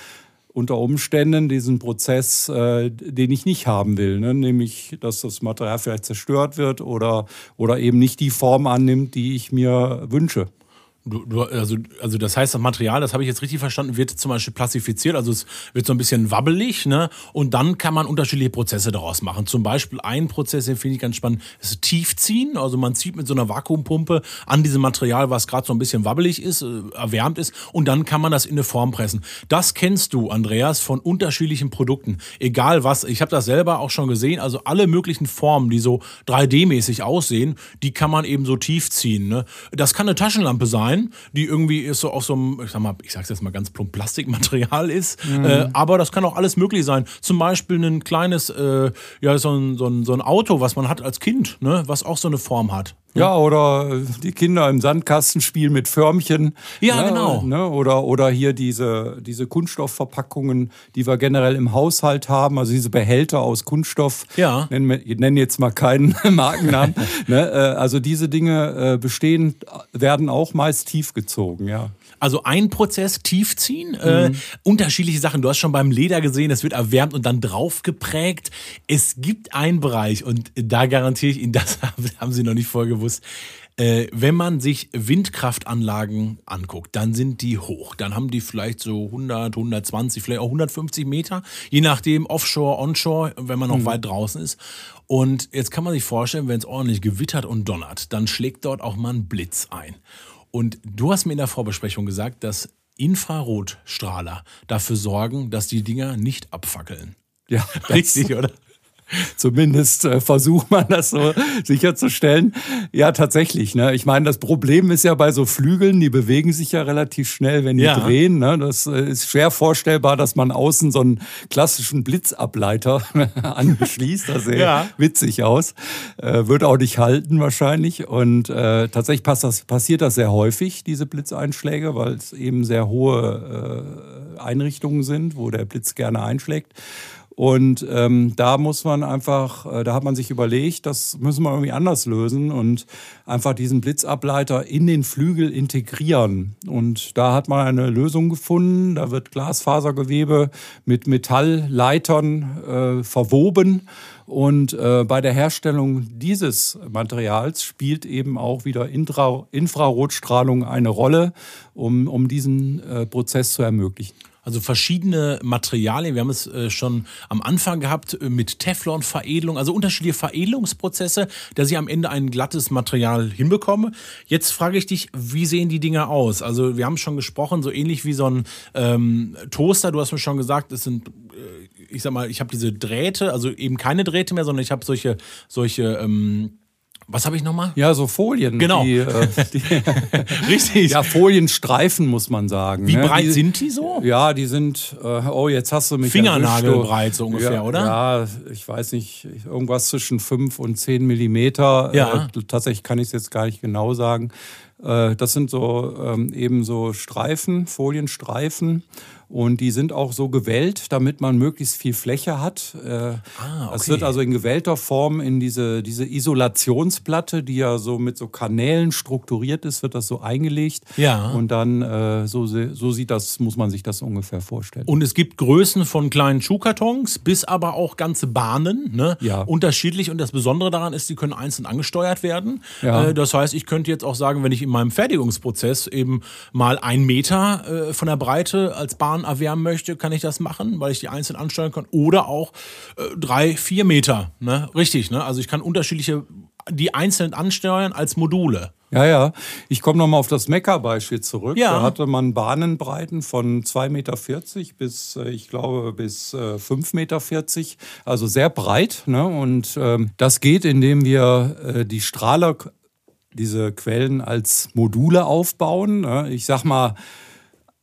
unter 0.54 0.78
Umständen 0.78 1.48
diesen 1.48 1.80
Prozess, 1.80 2.50
äh, 2.50 2.90
den 2.90 3.32
ich 3.32 3.46
nicht 3.46 3.68
haben 3.68 3.98
will, 3.98 4.20
ne? 4.20 4.34
nämlich 4.34 4.98
dass 5.00 5.22
das 5.22 5.42
Material 5.42 5.80
vielleicht 5.80 6.06
zerstört 6.06 6.58
wird 6.58 6.82
oder, 6.82 7.26
oder 7.58 7.80
eben 7.80 8.00
nicht 8.00 8.20
die 8.20 8.30
Form 8.30 8.68
annimmt, 8.68 9.16
die 9.16 9.36
ich 9.36 9.52
mir 9.52 10.08
wünsche. 10.10 10.48
Du, 11.10 11.26
du, 11.26 11.42
also, 11.44 11.76
also 12.02 12.18
das 12.18 12.38
heißt, 12.38 12.54
das 12.54 12.62
Material, 12.62 13.02
das 13.02 13.14
habe 13.14 13.24
ich 13.24 13.28
jetzt 13.28 13.42
richtig 13.42 13.60
verstanden, 13.60 13.98
wird 13.98 14.12
zum 14.12 14.30
Beispiel 14.30 14.54
plastifiziert, 14.54 15.16
also 15.16 15.32
es 15.32 15.46
wird 15.74 15.86
so 15.86 15.94
ein 15.94 15.98
bisschen 15.98 16.30
wabbelig, 16.30 16.86
ne? 16.86 17.10
Und 17.34 17.54
dann 17.54 17.78
kann 17.78 17.94
man 17.94 18.06
unterschiedliche 18.06 18.52
Prozesse 18.52 18.92
daraus 18.92 19.22
machen. 19.22 19.48
Zum 19.48 19.64
Beispiel 19.64 20.00
ein 20.02 20.28
Prozess, 20.28 20.66
den 20.66 20.76
finde 20.76 20.96
ich 20.96 21.02
ganz 21.02 21.16
spannend, 21.16 21.42
ist 21.60 21.82
Tiefziehen. 21.82 22.58
Also 22.58 22.78
man 22.78 22.94
zieht 22.94 23.16
mit 23.16 23.28
so 23.28 23.34
einer 23.34 23.50
Vakuumpumpe 23.50 24.22
an 24.46 24.62
diesem 24.62 24.82
Material, 24.82 25.30
was 25.30 25.48
gerade 25.48 25.66
so 25.66 25.74
ein 25.74 25.80
bisschen 25.80 26.06
wabbelig 26.06 26.42
ist, 26.42 26.62
äh, 26.62 26.82
erwärmt 26.94 27.38
ist, 27.38 27.54
und 27.74 27.88
dann 27.88 28.06
kann 28.06 28.22
man 28.22 28.32
das 28.32 28.46
in 28.46 28.54
eine 28.54 28.64
Form 28.64 28.92
pressen. 28.92 29.22
Das 29.48 29.74
kennst 29.74 30.14
du, 30.14 30.30
Andreas, 30.30 30.80
von 30.80 31.00
unterschiedlichen 31.00 31.72
Produkten. 31.72 32.18
Egal 32.40 32.84
was, 32.84 33.04
ich 33.04 33.22
habe 33.22 33.32
das 33.32 33.46
selber 33.46 33.80
auch 33.80 33.90
schon 33.90 34.08
gesehen, 34.08 34.40
also 34.40 34.62
alle 34.66 34.86
möglichen 34.86 35.26
Formen, 35.26 35.70
die 35.70 35.80
so 35.80 36.02
3D-mäßig 36.28 37.02
aussehen, 37.02 37.56
die 37.82 37.92
kann 37.92 38.12
man 38.12 38.26
eben 38.26 38.46
so 38.46 38.58
tief 38.58 38.90
ziehen. 38.92 39.28
Ne? 39.28 39.46
Das 39.72 39.94
kann 39.94 40.08
eine 40.08 40.16
Taschenlampe 40.16 40.66
sein 40.66 40.99
sein, 41.00 41.14
die 41.34 41.46
irgendwie 41.46 41.80
ist 41.80 42.02
so 42.02 42.12
aus 42.12 42.28
so 42.28 42.34
einem, 42.34 42.62
ich 42.64 42.72
sag 42.72 42.82
mal, 42.82 42.96
ich 43.04 43.12
sag's 43.12 43.30
jetzt 43.30 43.42
mal 43.42 43.52
ganz 43.52 43.70
plump, 43.70 43.92
Plastikmaterial 43.92 44.90
ist. 44.90 45.26
Mhm. 45.26 45.46
Äh, 45.46 45.70
aber 45.74 45.98
das 45.98 46.12
kann 46.12 46.26
auch 46.26 46.36
alles 46.36 46.58
möglich 46.58 46.86
sein. 46.86 47.06
Zum 47.22 47.40
Beispiel 47.40 47.84
ein 47.84 48.04
kleines, 48.04 48.50
äh, 48.50 48.92
ja, 49.22 49.38
so 49.38 49.52
ein, 49.52 49.78
so, 49.78 49.88
ein, 49.88 50.04
so 50.06 50.14
ein 50.14 50.22
Auto, 50.22 50.60
was 50.60 50.76
man 50.76 50.90
hat 50.90 51.02
als 51.02 51.20
Kind, 51.20 51.58
ne, 51.62 51.84
was 51.88 52.04
auch 52.04 52.18
so 52.18 52.28
eine 52.28 52.38
Form 52.38 52.72
hat. 52.72 52.96
Ja, 53.16 53.36
oder 53.36 54.02
die 54.24 54.32
Kinder 54.32 54.70
im 54.70 54.82
Sandkasten 54.82 55.42
spielen 55.42 55.74
mit 55.74 55.88
Förmchen. 55.88 56.56
Ja, 56.80 57.02
ne, 57.02 57.10
genau. 57.10 57.42
Ne, 57.42 57.68
oder, 57.68 58.04
oder 58.04 58.30
hier 58.30 58.54
diese, 58.54 59.18
diese 59.20 59.48
Kunststoffverpackungen, 59.48 60.72
die 60.96 61.08
wir 61.08 61.18
generell 61.18 61.56
im 61.56 61.74
Haushalt 61.74 62.30
haben, 62.30 62.60
also 62.60 62.72
diese 62.72 62.90
Behälter 62.90 63.40
aus 63.40 63.66
Kunststoff. 63.66 64.26
Ja. 64.36 64.68
Nennen, 64.70 65.02
nennen 65.18 65.38
jetzt 65.38 65.60
mal 65.60 65.72
keinen 65.72 66.16
Markennamen. 66.30 66.94
ne, 67.28 67.50
äh, 67.50 67.56
also 67.78 68.00
diese 68.00 68.30
Dinge 68.30 68.94
äh, 68.94 68.98
bestehen, 68.98 69.56
werden 69.92 70.30
auch 70.30 70.54
meist 70.54 70.88
tief 70.88 71.14
gezogen, 71.14 71.68
ja. 71.68 71.90
Also 72.20 72.44
ein 72.44 72.70
Prozess 72.70 73.20
tiefziehen, 73.22 73.96
äh, 73.96 74.30
mhm. 74.30 74.36
äh, 74.36 74.38
unterschiedliche 74.64 75.20
Sachen. 75.20 75.42
Du 75.42 75.50
hast 75.50 75.58
schon 75.58 75.72
beim 75.72 75.92
Leder 75.92 76.22
gesehen, 76.22 76.50
das 76.50 76.64
wird 76.64 76.74
erwärmt 76.74 77.14
und 77.14 77.26
dann 77.26 77.42
drauf 77.42 77.84
geprägt. 77.84 78.52
Es 78.88 79.16
gibt 79.18 79.54
einen 79.54 79.80
Bereich 79.80 80.24
und 80.24 80.52
da 80.56 80.86
garantiere 80.86 81.32
ich 81.32 81.42
Ihnen, 81.42 81.52
das 81.54 81.80
haben 82.18 82.34
Sie 82.34 82.44
noch 82.44 82.54
nicht 82.54 82.68
vorher 82.68 82.90
gewusst. 82.90 83.24
Äh, 83.80 84.08
wenn 84.12 84.36
man 84.36 84.60
sich 84.60 84.90
Windkraftanlagen 84.92 86.40
anguckt, 86.46 86.98
dann 86.98 87.14
sind 87.14 87.42
die 87.42 87.58
hoch. 87.58 87.96
Dann 87.96 88.14
haben 88.14 88.30
die 88.30 88.42
vielleicht 88.42 88.82
so 88.82 89.06
100, 89.06 89.56
120, 89.56 90.22
vielleicht 90.22 90.42
auch 90.42 90.48
150 90.48 91.08
Meter, 91.08 91.44
je 91.70 91.80
nachdem 91.80 92.26
offshore, 92.26 92.78
onshore, 92.78 93.34
wenn 93.38 93.58
man 93.58 93.70
noch 93.70 93.78
mhm. 93.78 93.86
weit 93.86 94.04
draußen 94.04 94.42
ist. 94.42 94.60
Und 95.08 95.48
jetzt 95.54 95.72
kann 95.72 95.86
man 95.86 95.94
sich 95.94 96.04
vorstellen, 96.04 96.50
wenn 96.50 96.60
es 96.60 96.66
ordentlich 96.66 97.02
gewittert 97.02 97.46
und 97.46 97.70
donnert, 97.70 98.12
dann 98.12 98.28
schlägt 98.28 98.66
dort 98.66 98.82
auch 98.82 98.98
mal 98.98 99.14
ein 99.14 99.28
Blitz 99.28 99.68
ein. 99.70 99.96
Und 100.52 100.80
du 100.84 101.12
hast 101.12 101.26
mir 101.26 101.34
in 101.34 101.38
der 101.38 101.48
Vorbesprechung 101.48 102.06
gesagt, 102.06 102.44
dass 102.44 102.70
Infrarotstrahler 102.98 104.44
dafür 104.68 104.96
sorgen, 104.96 105.50
dass 105.50 105.68
die 105.68 105.84
Dinger 105.84 106.18
nicht 106.18 106.52
abfackeln. 106.52 107.16
Ja, 107.48 107.68
richtig, 107.90 108.36
oder? 108.36 108.52
Zumindest 109.36 110.06
äh, 110.06 110.22
versucht 110.22 110.72
man 110.72 110.88
das 110.88 111.10
so 111.10 111.34
sicherzustellen. 111.64 112.54
Ja, 112.92 113.12
tatsächlich. 113.12 113.76
Ne? 113.76 113.94
Ich 113.94 114.06
meine, 114.06 114.26
das 114.26 114.38
Problem 114.38 114.92
ist 114.92 115.04
ja 115.04 115.16
bei 115.16 115.32
so 115.32 115.46
Flügeln, 115.46 116.00
die 116.00 116.10
bewegen 116.10 116.54
sich 116.54 116.72
ja 116.72 116.84
relativ 116.84 117.30
schnell, 117.30 117.66
wenn 117.66 117.78
die 117.78 117.84
ja. 117.84 118.00
drehen. 118.00 118.40
Ne? 118.40 118.58
Das 118.58 118.88
äh, 118.88 119.10
ist 119.10 119.30
schwer 119.30 119.52
vorstellbar, 119.52 120.18
dass 120.18 120.36
man 120.36 120.52
außen 120.52 120.92
so 120.92 121.02
einen 121.02 121.22
klassischen 121.50 122.04
Blitzableiter 122.04 123.02
anschließt. 123.44 124.30
Das 124.30 124.46
sieht 124.46 124.60
ja. 124.60 124.88
witzig 124.98 125.44
aus. 125.44 125.74
Äh, 126.18 126.48
wird 126.48 126.64
auch 126.64 126.78
nicht 126.78 126.98
halten 126.98 127.40
wahrscheinlich. 127.40 128.08
Und 128.08 128.50
äh, 128.50 128.88
tatsächlich 128.90 129.24
das, 129.24 129.62
passiert 129.62 130.02
das 130.02 130.16
sehr 130.16 130.32
häufig, 130.32 130.84
diese 130.84 131.06
Blitzeinschläge, 131.06 131.96
weil 131.96 132.14
es 132.14 132.34
eben 132.34 132.64
sehr 132.64 132.88
hohe 132.88 133.86
äh, 134.38 134.40
Einrichtungen 134.40 135.04
sind, 135.04 135.36
wo 135.36 135.50
der 135.50 135.66
Blitz 135.66 135.96
gerne 135.96 136.24
einschlägt. 136.24 136.74
Und 137.40 137.88
ähm, 137.90 138.36
da 138.36 138.58
muss 138.58 138.84
man 138.84 139.02
einfach, 139.02 139.66
äh, 139.66 139.86
da 139.86 139.94
hat 139.94 140.04
man 140.04 140.14
sich 140.14 140.30
überlegt, 140.30 140.86
das 140.86 141.18
müssen 141.20 141.44
wir 141.44 141.52
irgendwie 141.52 141.72
anders 141.72 142.06
lösen 142.06 142.52
und 142.52 142.86
einfach 143.26 143.54
diesen 143.54 143.80
Blitzableiter 143.80 144.68
in 144.68 144.88
den 144.88 145.06
Flügel 145.06 145.50
integrieren. 145.50 146.58
Und 146.68 147.18
da 147.18 147.34
hat 147.34 147.48
man 147.48 147.66
eine 147.66 147.90
Lösung 147.90 148.28
gefunden. 148.28 148.96
Da 148.96 149.10
wird 149.10 149.32
Glasfasergewebe 149.32 150.50
mit 150.84 151.08
Metallleitern 151.08 152.58
äh, 152.68 153.04
verwoben. 153.06 153.88
Und 154.26 154.74
äh, 154.74 155.06
bei 155.06 155.22
der 155.22 155.32
Herstellung 155.32 156.08
dieses 156.20 156.78
Materials 156.92 157.64
spielt 157.64 158.06
eben 158.06 158.38
auch 158.38 158.66
wieder 158.66 158.90
Intra 158.90 159.48
Infrarotstrahlung 159.52 160.66
eine 160.66 160.90
Rolle, 160.90 161.32
um, 161.74 162.10
um 162.10 162.28
diesen 162.28 162.84
äh, 162.84 163.06
Prozess 163.06 163.54
zu 163.54 163.64
ermöglichen. 163.64 164.29
Also 164.50 164.62
verschiedene 164.62 165.38
Materialien. 165.44 166.16
Wir 166.16 166.22
haben 166.22 166.32
es 166.32 166.48
äh, 166.48 166.72
schon 166.72 167.06
am 167.30 167.40
Anfang 167.40 167.80
gehabt 167.82 168.18
äh, 168.20 168.30
mit 168.30 168.58
Teflon-Veredelung, 168.58 169.60
also 169.60 169.76
unterschiedliche 169.76 170.18
Veredelungsprozesse, 170.18 171.28
dass 171.54 171.70
ich 171.70 171.78
am 171.78 171.88
Ende 171.88 172.10
ein 172.10 172.32
glattes 172.32 172.72
Material 172.72 173.30
hinbekomme. 173.30 173.92
Jetzt 174.26 174.50
frage 174.50 174.80
ich 174.80 174.88
dich, 174.88 175.10
wie 175.16 175.46
sehen 175.46 175.70
die 175.70 175.80
Dinger 175.80 176.10
aus? 176.10 176.42
Also 176.42 176.78
wir 176.78 176.88
haben 176.88 176.98
schon 176.98 177.16
gesprochen, 177.16 177.62
so 177.62 177.72
ähnlich 177.72 178.06
wie 178.06 178.14
so 178.14 178.28
ein 178.28 178.46
ähm, 178.74 179.38
Toaster. 179.52 179.92
Du 179.92 180.00
hast 180.00 180.14
mir 180.14 180.18
schon 180.18 180.38
gesagt, 180.38 180.72
es 180.72 180.84
sind, 180.84 181.10
äh, 181.10 181.92
ich 181.92 182.02
sag 182.02 182.12
mal, 182.12 182.28
ich 182.28 182.40
habe 182.40 182.50
diese 182.50 182.74
Drähte, 182.74 183.32
also 183.32 183.52
eben 183.52 183.78
keine 183.78 184.04
Drähte 184.04 184.34
mehr, 184.34 184.46
sondern 184.46 184.64
ich 184.64 184.72
habe 184.72 184.84
solche, 184.84 185.18
solche 185.48 186.00
ähm, 186.02 186.58
was 187.12 187.26
habe 187.26 187.36
ich 187.36 187.44
nochmal? 187.44 187.72
Ja, 187.76 187.94
so 187.96 188.06
Folien. 188.06 188.60
Genau. 188.60 188.84
Die, 188.84 188.98
äh, 188.98 189.28
die, 189.54 189.62
Richtig. 190.48 190.92
Ja, 190.92 191.02
Folienstreifen 191.02 192.06
muss 192.06 192.30
man 192.30 192.48
sagen. 192.48 192.88
Wie 192.88 192.96
ne? 192.96 193.08
breit 193.08 193.24
die, 193.24 193.32
sind 193.32 193.60
die 193.60 193.72
so? 193.72 194.02
Ja, 194.04 194.34
die 194.34 194.46
sind, 194.46 194.96
äh, 195.04 195.08
oh, 195.08 195.50
jetzt 195.50 195.72
hast 195.72 195.90
du 195.90 195.98
mich 195.98 196.12
Fingernagelbreit 196.12 197.16
so 197.16 197.26
ungefähr, 197.26 197.54
ja, 197.54 197.64
oder? 197.64 197.80
Ja, 197.80 198.28
ich 198.52 198.68
weiß 198.68 198.92
nicht, 198.92 199.28
irgendwas 199.46 199.88
zwischen 199.88 200.20
5 200.20 200.60
und 200.60 200.76
10 200.76 201.06
Millimeter. 201.06 201.92
Ja. 201.94 202.30
Äh, 202.36 202.44
tatsächlich 202.48 202.84
kann 202.84 203.00
ich 203.00 203.08
es 203.08 203.12
jetzt 203.12 203.32
gar 203.32 203.46
nicht 203.46 203.62
genau 203.62 203.96
sagen. 203.96 204.30
Äh, 204.84 205.16
das 205.16 205.34
sind 205.34 205.50
so 205.50 205.96
ähm, 206.02 206.32
eben 206.34 206.64
so 206.64 206.94
Streifen, 206.94 207.66
Folienstreifen. 207.66 208.84
Und 209.30 209.62
die 209.62 209.70
sind 209.70 209.94
auch 209.94 210.12
so 210.12 210.28
gewellt, 210.28 210.92
damit 210.92 211.22
man 211.22 211.38
möglichst 211.38 211.78
viel 211.78 211.94
Fläche 211.94 212.42
hat. 212.42 212.76
Äh, 212.84 212.90
ah, 212.90 213.68
okay. 213.68 213.76
Es 213.76 213.88
wird 213.88 214.02
also 214.02 214.22
in 214.22 214.32
gewellter 214.32 214.76
Form 214.76 215.22
in 215.22 215.40
diese, 215.40 215.84
diese 215.84 216.04
Isolationsplatte, 216.04 217.44
die 217.44 217.58
ja 217.58 217.78
so 217.78 218.00
mit 218.00 218.18
so 218.18 218.28
Kanälen 218.28 218.92
strukturiert 218.92 219.66
ist, 219.66 219.84
wird 219.84 219.94
das 219.94 220.08
so 220.08 220.22
eingelegt. 220.22 220.84
Ja. 220.98 221.30
Und 221.30 221.50
dann 221.50 221.84
äh, 221.84 222.28
so, 222.28 222.48
so 222.48 222.92
sieht 222.92 223.12
das, 223.12 223.40
muss 223.40 223.56
man 223.56 223.70
sich 223.70 223.84
das 223.84 224.02
ungefähr 224.02 224.42
vorstellen. 224.42 224.88
Und 224.88 225.04
es 225.04 225.14
gibt 225.14 225.38
Größen 225.38 225.86
von 225.86 226.10
kleinen 226.10 226.42
Schuhkartons 226.42 227.20
bis 227.20 227.44
aber 227.44 227.76
auch 227.76 227.98
ganze 227.98 228.26
Bahnen, 228.26 228.90
ne? 228.96 229.16
Ja. 229.22 229.44
Unterschiedlich. 229.44 230.10
Und 230.10 230.18
das 230.18 230.32
Besondere 230.32 230.72
daran 230.72 230.94
ist, 230.94 231.08
die 231.08 231.16
können 231.16 231.34
einzeln 231.34 231.68
angesteuert 231.68 232.24
werden. 232.24 232.64
Ja. 232.82 233.14
Das 233.14 233.36
heißt, 233.36 233.54
ich 233.54 233.68
könnte 233.68 233.92
jetzt 233.92 234.04
auch 234.04 234.16
sagen, 234.16 234.44
wenn 234.44 234.52
ich 234.52 234.64
in 234.64 234.70
meinem 234.70 234.90
Fertigungsprozess 234.90 235.86
eben 235.86 236.22
mal 236.52 236.80
einen 236.80 237.06
Meter 237.06 237.94
von 237.94 238.08
der 238.08 238.18
Breite 238.18 238.76
als 238.76 238.96
Bahn 238.96 239.19
Jahren 239.20 239.24
erwärmen 239.24 239.64
möchte, 239.64 239.96
kann 239.96 240.12
ich 240.12 240.22
das 240.22 240.40
machen, 240.40 240.80
weil 240.80 240.92
ich 240.92 241.00
die 241.00 241.10
einzeln 241.10 241.36
ansteuern 241.36 241.72
kann. 241.72 241.86
Oder 241.92 242.28
auch 242.28 242.52
äh, 242.98 243.04
drei, 243.18 243.56
vier 243.56 243.86
Meter. 243.86 244.32
Ne? 244.40 244.70
Richtig, 244.76 245.12
ne? 245.12 245.24
Also 245.24 245.40
ich 245.40 245.48
kann 245.48 245.62
unterschiedliche, 245.62 246.26
die 246.70 246.94
einzeln 246.94 247.34
ansteuern 247.34 247.94
als 247.94 248.18
Module. 248.18 248.74
Ja, 248.92 249.06
ja. 249.06 249.34
Ich 249.68 249.82
komme 249.82 250.00
nochmal 250.00 250.20
auf 250.20 250.28
das 250.28 250.48
Mekka-Beispiel 250.48 251.22
zurück. 251.22 251.58
Ja. 251.58 251.74
Da 251.74 251.82
hatte 251.84 252.08
man 252.08 252.34
Bahnenbreiten 252.34 253.22
von 253.22 253.62
2,40 253.62 253.90
Meter 253.90 254.14
bis, 254.78 255.16
äh, 255.16 255.30
ich 255.30 255.48
glaube, 255.48 255.94
bis 255.94 256.34
5,40 256.34 256.92
äh, 256.92 256.96
Meter. 256.96 257.22
Also 258.06 258.28
sehr 258.28 258.50
breit. 258.50 259.04
Ne? 259.06 259.26
Und 259.26 259.78
ähm, 259.80 260.12
das 260.18 260.40
geht, 260.40 260.66
indem 260.66 261.06
wir 261.06 261.56
äh, 261.64 261.86
die 261.86 262.02
Strahler, 262.02 262.58
diese 263.32 263.72
Quellen 263.72 264.22
als 264.22 264.70
Module 264.74 265.26
aufbauen. 265.26 266.02
Ne? 266.02 266.30
Ich 266.32 266.48
sag 266.48 266.64
mal, 266.64 266.96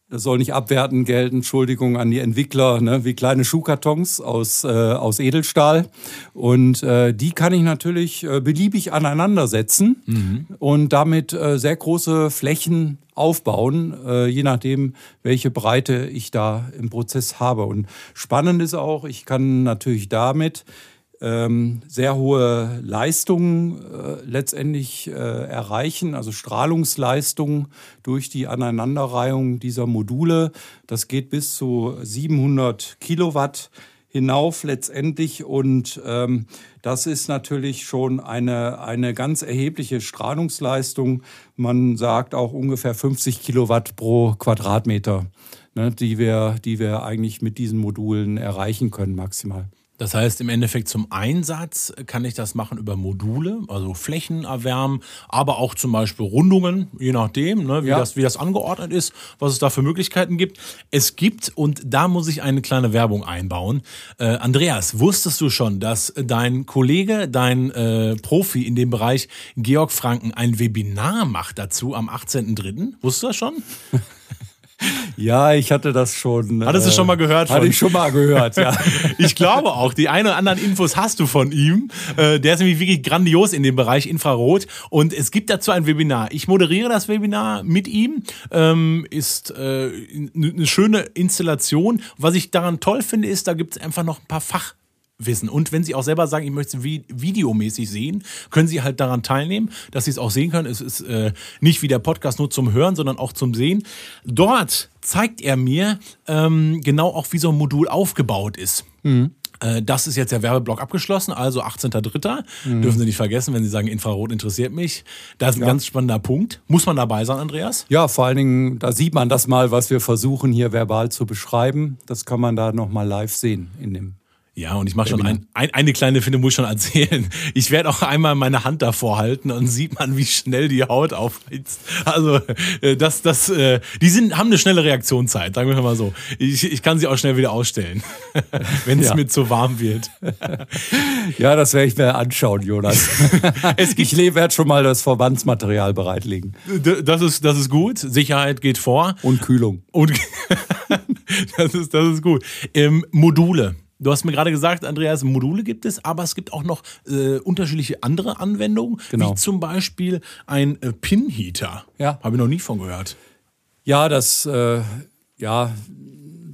das 0.08 0.22
soll 0.22 0.38
nicht 0.38 0.54
abwertend 0.54 1.04
gelten, 1.06 1.36
Entschuldigung 1.36 1.96
an 1.96 2.10
die 2.10 2.20
Entwickler, 2.20 2.80
ne, 2.80 3.04
wie 3.04 3.14
kleine 3.14 3.44
Schuhkartons 3.44 4.20
aus, 4.20 4.62
äh, 4.62 4.68
aus 4.68 5.18
Edelstahl. 5.18 5.88
Und 6.32 6.82
äh, 6.84 7.12
die 7.12 7.32
kann 7.32 7.52
ich 7.52 7.62
natürlich 7.62 8.22
äh, 8.22 8.40
beliebig 8.40 8.92
aneinandersetzen 8.92 10.02
mhm. 10.06 10.46
und 10.58 10.92
damit 10.92 11.32
äh, 11.32 11.58
sehr 11.58 11.74
große 11.74 12.30
Flächen 12.30 12.98
aufbauen, 13.16 13.96
äh, 14.06 14.26
je 14.26 14.44
nachdem, 14.44 14.94
welche 15.22 15.50
Breite 15.50 16.06
ich 16.06 16.30
da 16.30 16.70
im 16.78 16.88
Prozess 16.88 17.40
habe. 17.40 17.64
Und 17.64 17.86
spannend 18.14 18.62
ist 18.62 18.74
auch, 18.74 19.04
ich 19.04 19.24
kann 19.24 19.64
natürlich 19.64 20.08
damit 20.08 20.64
ähm, 21.20 21.80
sehr 21.88 22.16
hohe 22.16 22.80
Leistungen 22.82 23.80
äh, 23.82 24.22
letztendlich 24.24 25.08
äh, 25.08 25.12
erreichen, 25.12 26.14
also 26.14 26.32
Strahlungsleistungen 26.32 27.68
durch 28.02 28.28
die 28.28 28.46
Aneinanderreihung 28.46 29.58
dieser 29.58 29.86
Module. 29.86 30.52
Das 30.86 31.08
geht 31.08 31.30
bis 31.30 31.56
zu 31.56 31.94
700 32.02 32.98
Kilowatt 33.00 33.70
hinauf 34.08 34.64
letztendlich 34.64 35.44
und 35.44 36.00
ähm, 36.04 36.46
das 36.80 37.06
ist 37.06 37.28
natürlich 37.28 37.84
schon 37.84 38.18
eine, 38.18 38.80
eine 38.80 39.12
ganz 39.12 39.42
erhebliche 39.42 40.00
Strahlungsleistung. 40.00 41.22
Man 41.54 41.96
sagt 41.96 42.34
auch 42.34 42.52
ungefähr 42.52 42.94
50 42.94 43.42
Kilowatt 43.42 43.94
pro 43.96 44.32
Quadratmeter, 44.38 45.26
ne, 45.74 45.90
die, 45.90 46.16
wir, 46.16 46.56
die 46.64 46.78
wir 46.78 47.02
eigentlich 47.02 47.42
mit 47.42 47.58
diesen 47.58 47.78
Modulen 47.78 48.38
erreichen 48.38 48.90
können 48.90 49.14
maximal. 49.14 49.68
Das 49.98 50.14
heißt, 50.14 50.40
im 50.40 50.48
Endeffekt 50.48 50.88
zum 50.88 51.10
Einsatz 51.10 51.92
kann 52.06 52.24
ich 52.24 52.34
das 52.34 52.54
machen 52.54 52.78
über 52.78 52.96
Module, 52.96 53.60
also 53.68 53.94
Flächen 53.94 54.44
erwärmen, 54.44 55.00
aber 55.28 55.58
auch 55.58 55.74
zum 55.74 55.92
Beispiel 55.92 56.26
Rundungen, 56.26 56.88
je 56.98 57.12
nachdem, 57.12 57.64
ne, 57.64 57.84
wie, 57.84 57.88
ja. 57.88 57.98
das, 57.98 58.16
wie 58.16 58.22
das 58.22 58.36
angeordnet 58.36 58.92
ist, 58.92 59.12
was 59.38 59.52
es 59.52 59.58
da 59.58 59.70
für 59.70 59.82
Möglichkeiten 59.82 60.36
gibt. 60.36 60.58
Es 60.90 61.16
gibt, 61.16 61.52
und 61.54 61.80
da 61.84 62.08
muss 62.08 62.28
ich 62.28 62.42
eine 62.42 62.60
kleine 62.62 62.92
Werbung 62.92 63.24
einbauen. 63.24 63.82
Äh, 64.18 64.36
Andreas, 64.36 64.98
wusstest 64.98 65.40
du 65.40 65.48
schon, 65.48 65.80
dass 65.80 66.12
dein 66.16 66.66
Kollege, 66.66 67.28
dein 67.28 67.70
äh, 67.70 68.16
Profi 68.16 68.62
in 68.62 68.76
dem 68.76 68.90
Bereich, 68.90 69.28
Georg 69.56 69.92
Franken, 69.92 70.32
ein 70.34 70.58
Webinar 70.58 71.24
macht 71.24 71.58
dazu 71.58 71.94
am 71.94 72.10
18.03.? 72.10 72.94
Wusstest 73.00 73.22
du 73.22 73.26
das 73.28 73.36
schon? 73.36 73.54
Ja, 75.16 75.54
ich 75.54 75.72
hatte 75.72 75.92
das 75.92 76.14
schon. 76.14 76.64
Hattest 76.64 76.86
du 76.86 76.90
schon 76.90 77.06
mal 77.06 77.16
gehört? 77.16 77.48
Hatte 77.48 77.66
ich 77.66 77.78
schon 77.78 77.92
mal 77.92 78.12
gehört, 78.12 78.56
ja. 78.56 78.76
ich 79.18 79.34
glaube 79.34 79.72
auch, 79.72 79.94
die 79.94 80.08
ein 80.08 80.26
oder 80.26 80.36
anderen 80.36 80.58
Infos 80.58 80.96
hast 80.96 81.20
du 81.20 81.26
von 81.26 81.52
ihm. 81.52 81.90
Äh, 82.16 82.38
der 82.38 82.54
ist 82.54 82.60
nämlich 82.60 82.78
wirklich 82.78 83.02
grandios 83.02 83.52
in 83.52 83.62
dem 83.62 83.76
Bereich 83.76 84.06
Infrarot. 84.06 84.66
Und 84.90 85.14
es 85.14 85.30
gibt 85.30 85.48
dazu 85.48 85.70
ein 85.70 85.86
Webinar. 85.86 86.28
Ich 86.32 86.48
moderiere 86.48 86.90
das 86.90 87.08
Webinar 87.08 87.62
mit 87.62 87.88
ihm. 87.88 88.22
Ähm, 88.50 89.06
ist 89.10 89.50
äh, 89.52 89.90
eine 90.34 90.66
schöne 90.66 91.00
Installation. 91.14 92.02
Was 92.18 92.34
ich 92.34 92.50
daran 92.50 92.80
toll 92.80 93.02
finde, 93.02 93.28
ist, 93.28 93.48
da 93.48 93.54
gibt 93.54 93.76
es 93.76 93.82
einfach 93.82 94.04
noch 94.04 94.20
ein 94.20 94.26
paar 94.26 94.42
Fach 94.42 94.74
wissen. 95.18 95.48
Und 95.48 95.72
wenn 95.72 95.84
Sie 95.84 95.94
auch 95.94 96.02
selber 96.02 96.26
sagen, 96.26 96.44
ich 96.44 96.52
möchte 96.52 96.78
es 96.78 96.84
videomäßig 96.84 97.88
sehen, 97.88 98.22
können 98.50 98.68
Sie 98.68 98.82
halt 98.82 99.00
daran 99.00 99.22
teilnehmen, 99.22 99.70
dass 99.90 100.04
Sie 100.04 100.10
es 100.10 100.18
auch 100.18 100.30
sehen 100.30 100.50
können. 100.50 100.70
Es 100.70 100.80
ist 100.80 101.00
äh, 101.02 101.32
nicht 101.60 101.82
wie 101.82 101.88
der 101.88 101.98
Podcast 101.98 102.38
nur 102.38 102.50
zum 102.50 102.72
Hören, 102.72 102.96
sondern 102.96 103.18
auch 103.18 103.32
zum 103.32 103.54
Sehen. 103.54 103.82
Dort 104.24 104.90
zeigt 105.00 105.40
er 105.40 105.56
mir 105.56 105.98
ähm, 106.26 106.80
genau 106.82 107.08
auch, 107.08 107.26
wie 107.30 107.38
so 107.38 107.50
ein 107.50 107.58
Modul 107.58 107.88
aufgebaut 107.88 108.56
ist. 108.56 108.84
Mhm. 109.02 109.30
Äh, 109.60 109.82
das 109.82 110.06
ist 110.06 110.16
jetzt 110.16 110.32
der 110.32 110.42
Werbeblock 110.42 110.82
abgeschlossen, 110.82 111.32
also 111.32 111.62
18.03. 111.62 112.42
Mhm. 112.64 112.82
Dürfen 112.82 112.98
Sie 112.98 113.06
nicht 113.06 113.16
vergessen, 113.16 113.54
wenn 113.54 113.62
Sie 113.62 113.70
sagen, 113.70 113.88
Infrarot 113.88 114.32
interessiert 114.32 114.72
mich. 114.72 115.04
Das 115.38 115.50
ist 115.50 115.56
ein 115.56 115.60
ja. 115.62 115.66
ganz 115.68 115.86
spannender 115.86 116.18
Punkt. 116.18 116.60
Muss 116.66 116.84
man 116.84 116.96
dabei 116.96 117.24
sein, 117.24 117.38
Andreas? 117.38 117.86
Ja, 117.88 118.08
vor 118.08 118.26
allen 118.26 118.36
Dingen, 118.36 118.78
da 118.78 118.92
sieht 118.92 119.14
man 119.14 119.28
das 119.28 119.46
mal, 119.46 119.70
was 119.70 119.88
wir 119.88 120.00
versuchen 120.00 120.52
hier 120.52 120.72
verbal 120.72 121.10
zu 121.10 121.24
beschreiben. 121.24 121.98
Das 122.06 122.24
kann 122.24 122.40
man 122.40 122.56
da 122.56 122.72
nochmal 122.72 123.06
live 123.06 123.34
sehen 123.34 123.70
in 123.80 123.94
dem 123.94 124.15
ja, 124.58 124.74
und 124.74 124.88
ich 124.88 124.94
mache 124.94 125.10
schon 125.10 125.20
ein, 125.20 125.46
ein, 125.52 125.68
eine 125.74 125.92
kleine 125.92 126.22
Finde, 126.22 126.38
muss 126.38 126.52
ich 126.52 126.56
schon 126.56 126.64
erzählen. 126.64 127.28
Ich 127.52 127.70
werde 127.70 127.90
auch 127.90 128.00
einmal 128.00 128.34
meine 128.34 128.64
Hand 128.64 128.80
davor 128.80 129.18
halten 129.18 129.50
und 129.50 129.66
sieht 129.66 129.98
man, 129.98 130.16
wie 130.16 130.24
schnell 130.24 130.68
die 130.68 130.82
Haut 130.82 131.12
aufheizt. 131.12 131.80
Also 132.06 132.40
äh, 132.80 132.96
das, 132.96 133.20
das, 133.20 133.50
äh, 133.50 133.80
die 134.00 134.08
sind, 134.08 134.38
haben 134.38 134.46
eine 134.46 134.56
schnelle 134.56 134.82
Reaktionszeit, 134.82 135.54
sagen 135.54 135.68
wir 135.68 135.82
mal 135.82 135.94
so. 135.94 136.14
Ich, 136.38 136.64
ich 136.64 136.82
kann 136.82 136.98
sie 136.98 137.06
auch 137.06 137.18
schnell 137.18 137.36
wieder 137.36 137.52
ausstellen, 137.52 138.02
wenn 138.86 138.98
es 138.98 139.08
ja. 139.08 139.14
mir 139.14 139.26
zu 139.26 139.50
warm 139.50 139.78
wird. 139.78 140.10
Ja, 141.38 141.56
das 141.56 141.74
werde 141.74 141.88
ich 141.88 141.96
mir 141.96 142.14
anschauen, 142.14 142.62
Jonas. 142.62 143.08
ich 143.76 144.16
werde 144.16 144.54
schon 144.54 144.68
mal 144.68 144.84
das 144.84 145.02
Verbandsmaterial 145.02 145.92
bereitlegen. 145.92 146.54
Das 147.02 147.20
ist, 147.20 147.44
das 147.44 147.58
ist 147.58 147.68
gut. 147.68 147.98
Sicherheit 147.98 148.60
geht 148.60 148.78
vor. 148.78 149.16
Und 149.22 149.42
Kühlung. 149.42 149.82
Und 149.90 150.12
das 151.56 151.74
ist, 151.74 151.92
das 151.92 152.06
ist 152.06 152.22
gut. 152.22 152.44
Ähm, 152.74 153.04
Module. 153.10 153.74
Du 153.98 154.10
hast 154.10 154.24
mir 154.24 154.32
gerade 154.32 154.50
gesagt, 154.50 154.84
Andreas, 154.84 155.24
Module 155.24 155.64
gibt 155.64 155.86
es, 155.86 156.04
aber 156.04 156.22
es 156.22 156.34
gibt 156.34 156.52
auch 156.52 156.62
noch 156.62 156.82
äh, 157.06 157.38
unterschiedliche 157.38 158.02
andere 158.02 158.40
Anwendungen, 158.40 159.00
genau. 159.10 159.30
wie 159.30 159.34
zum 159.36 159.58
Beispiel 159.58 160.20
ein 160.46 160.80
äh, 160.82 160.92
Pin-Heater. 160.92 161.84
Ja. 161.98 162.18
Habe 162.22 162.36
ich 162.36 162.40
noch 162.40 162.48
nie 162.48 162.58
von 162.58 162.78
gehört. 162.78 163.16
Ja, 163.84 164.08
das, 164.08 164.44
äh, 164.44 164.82
ja, 165.38 165.72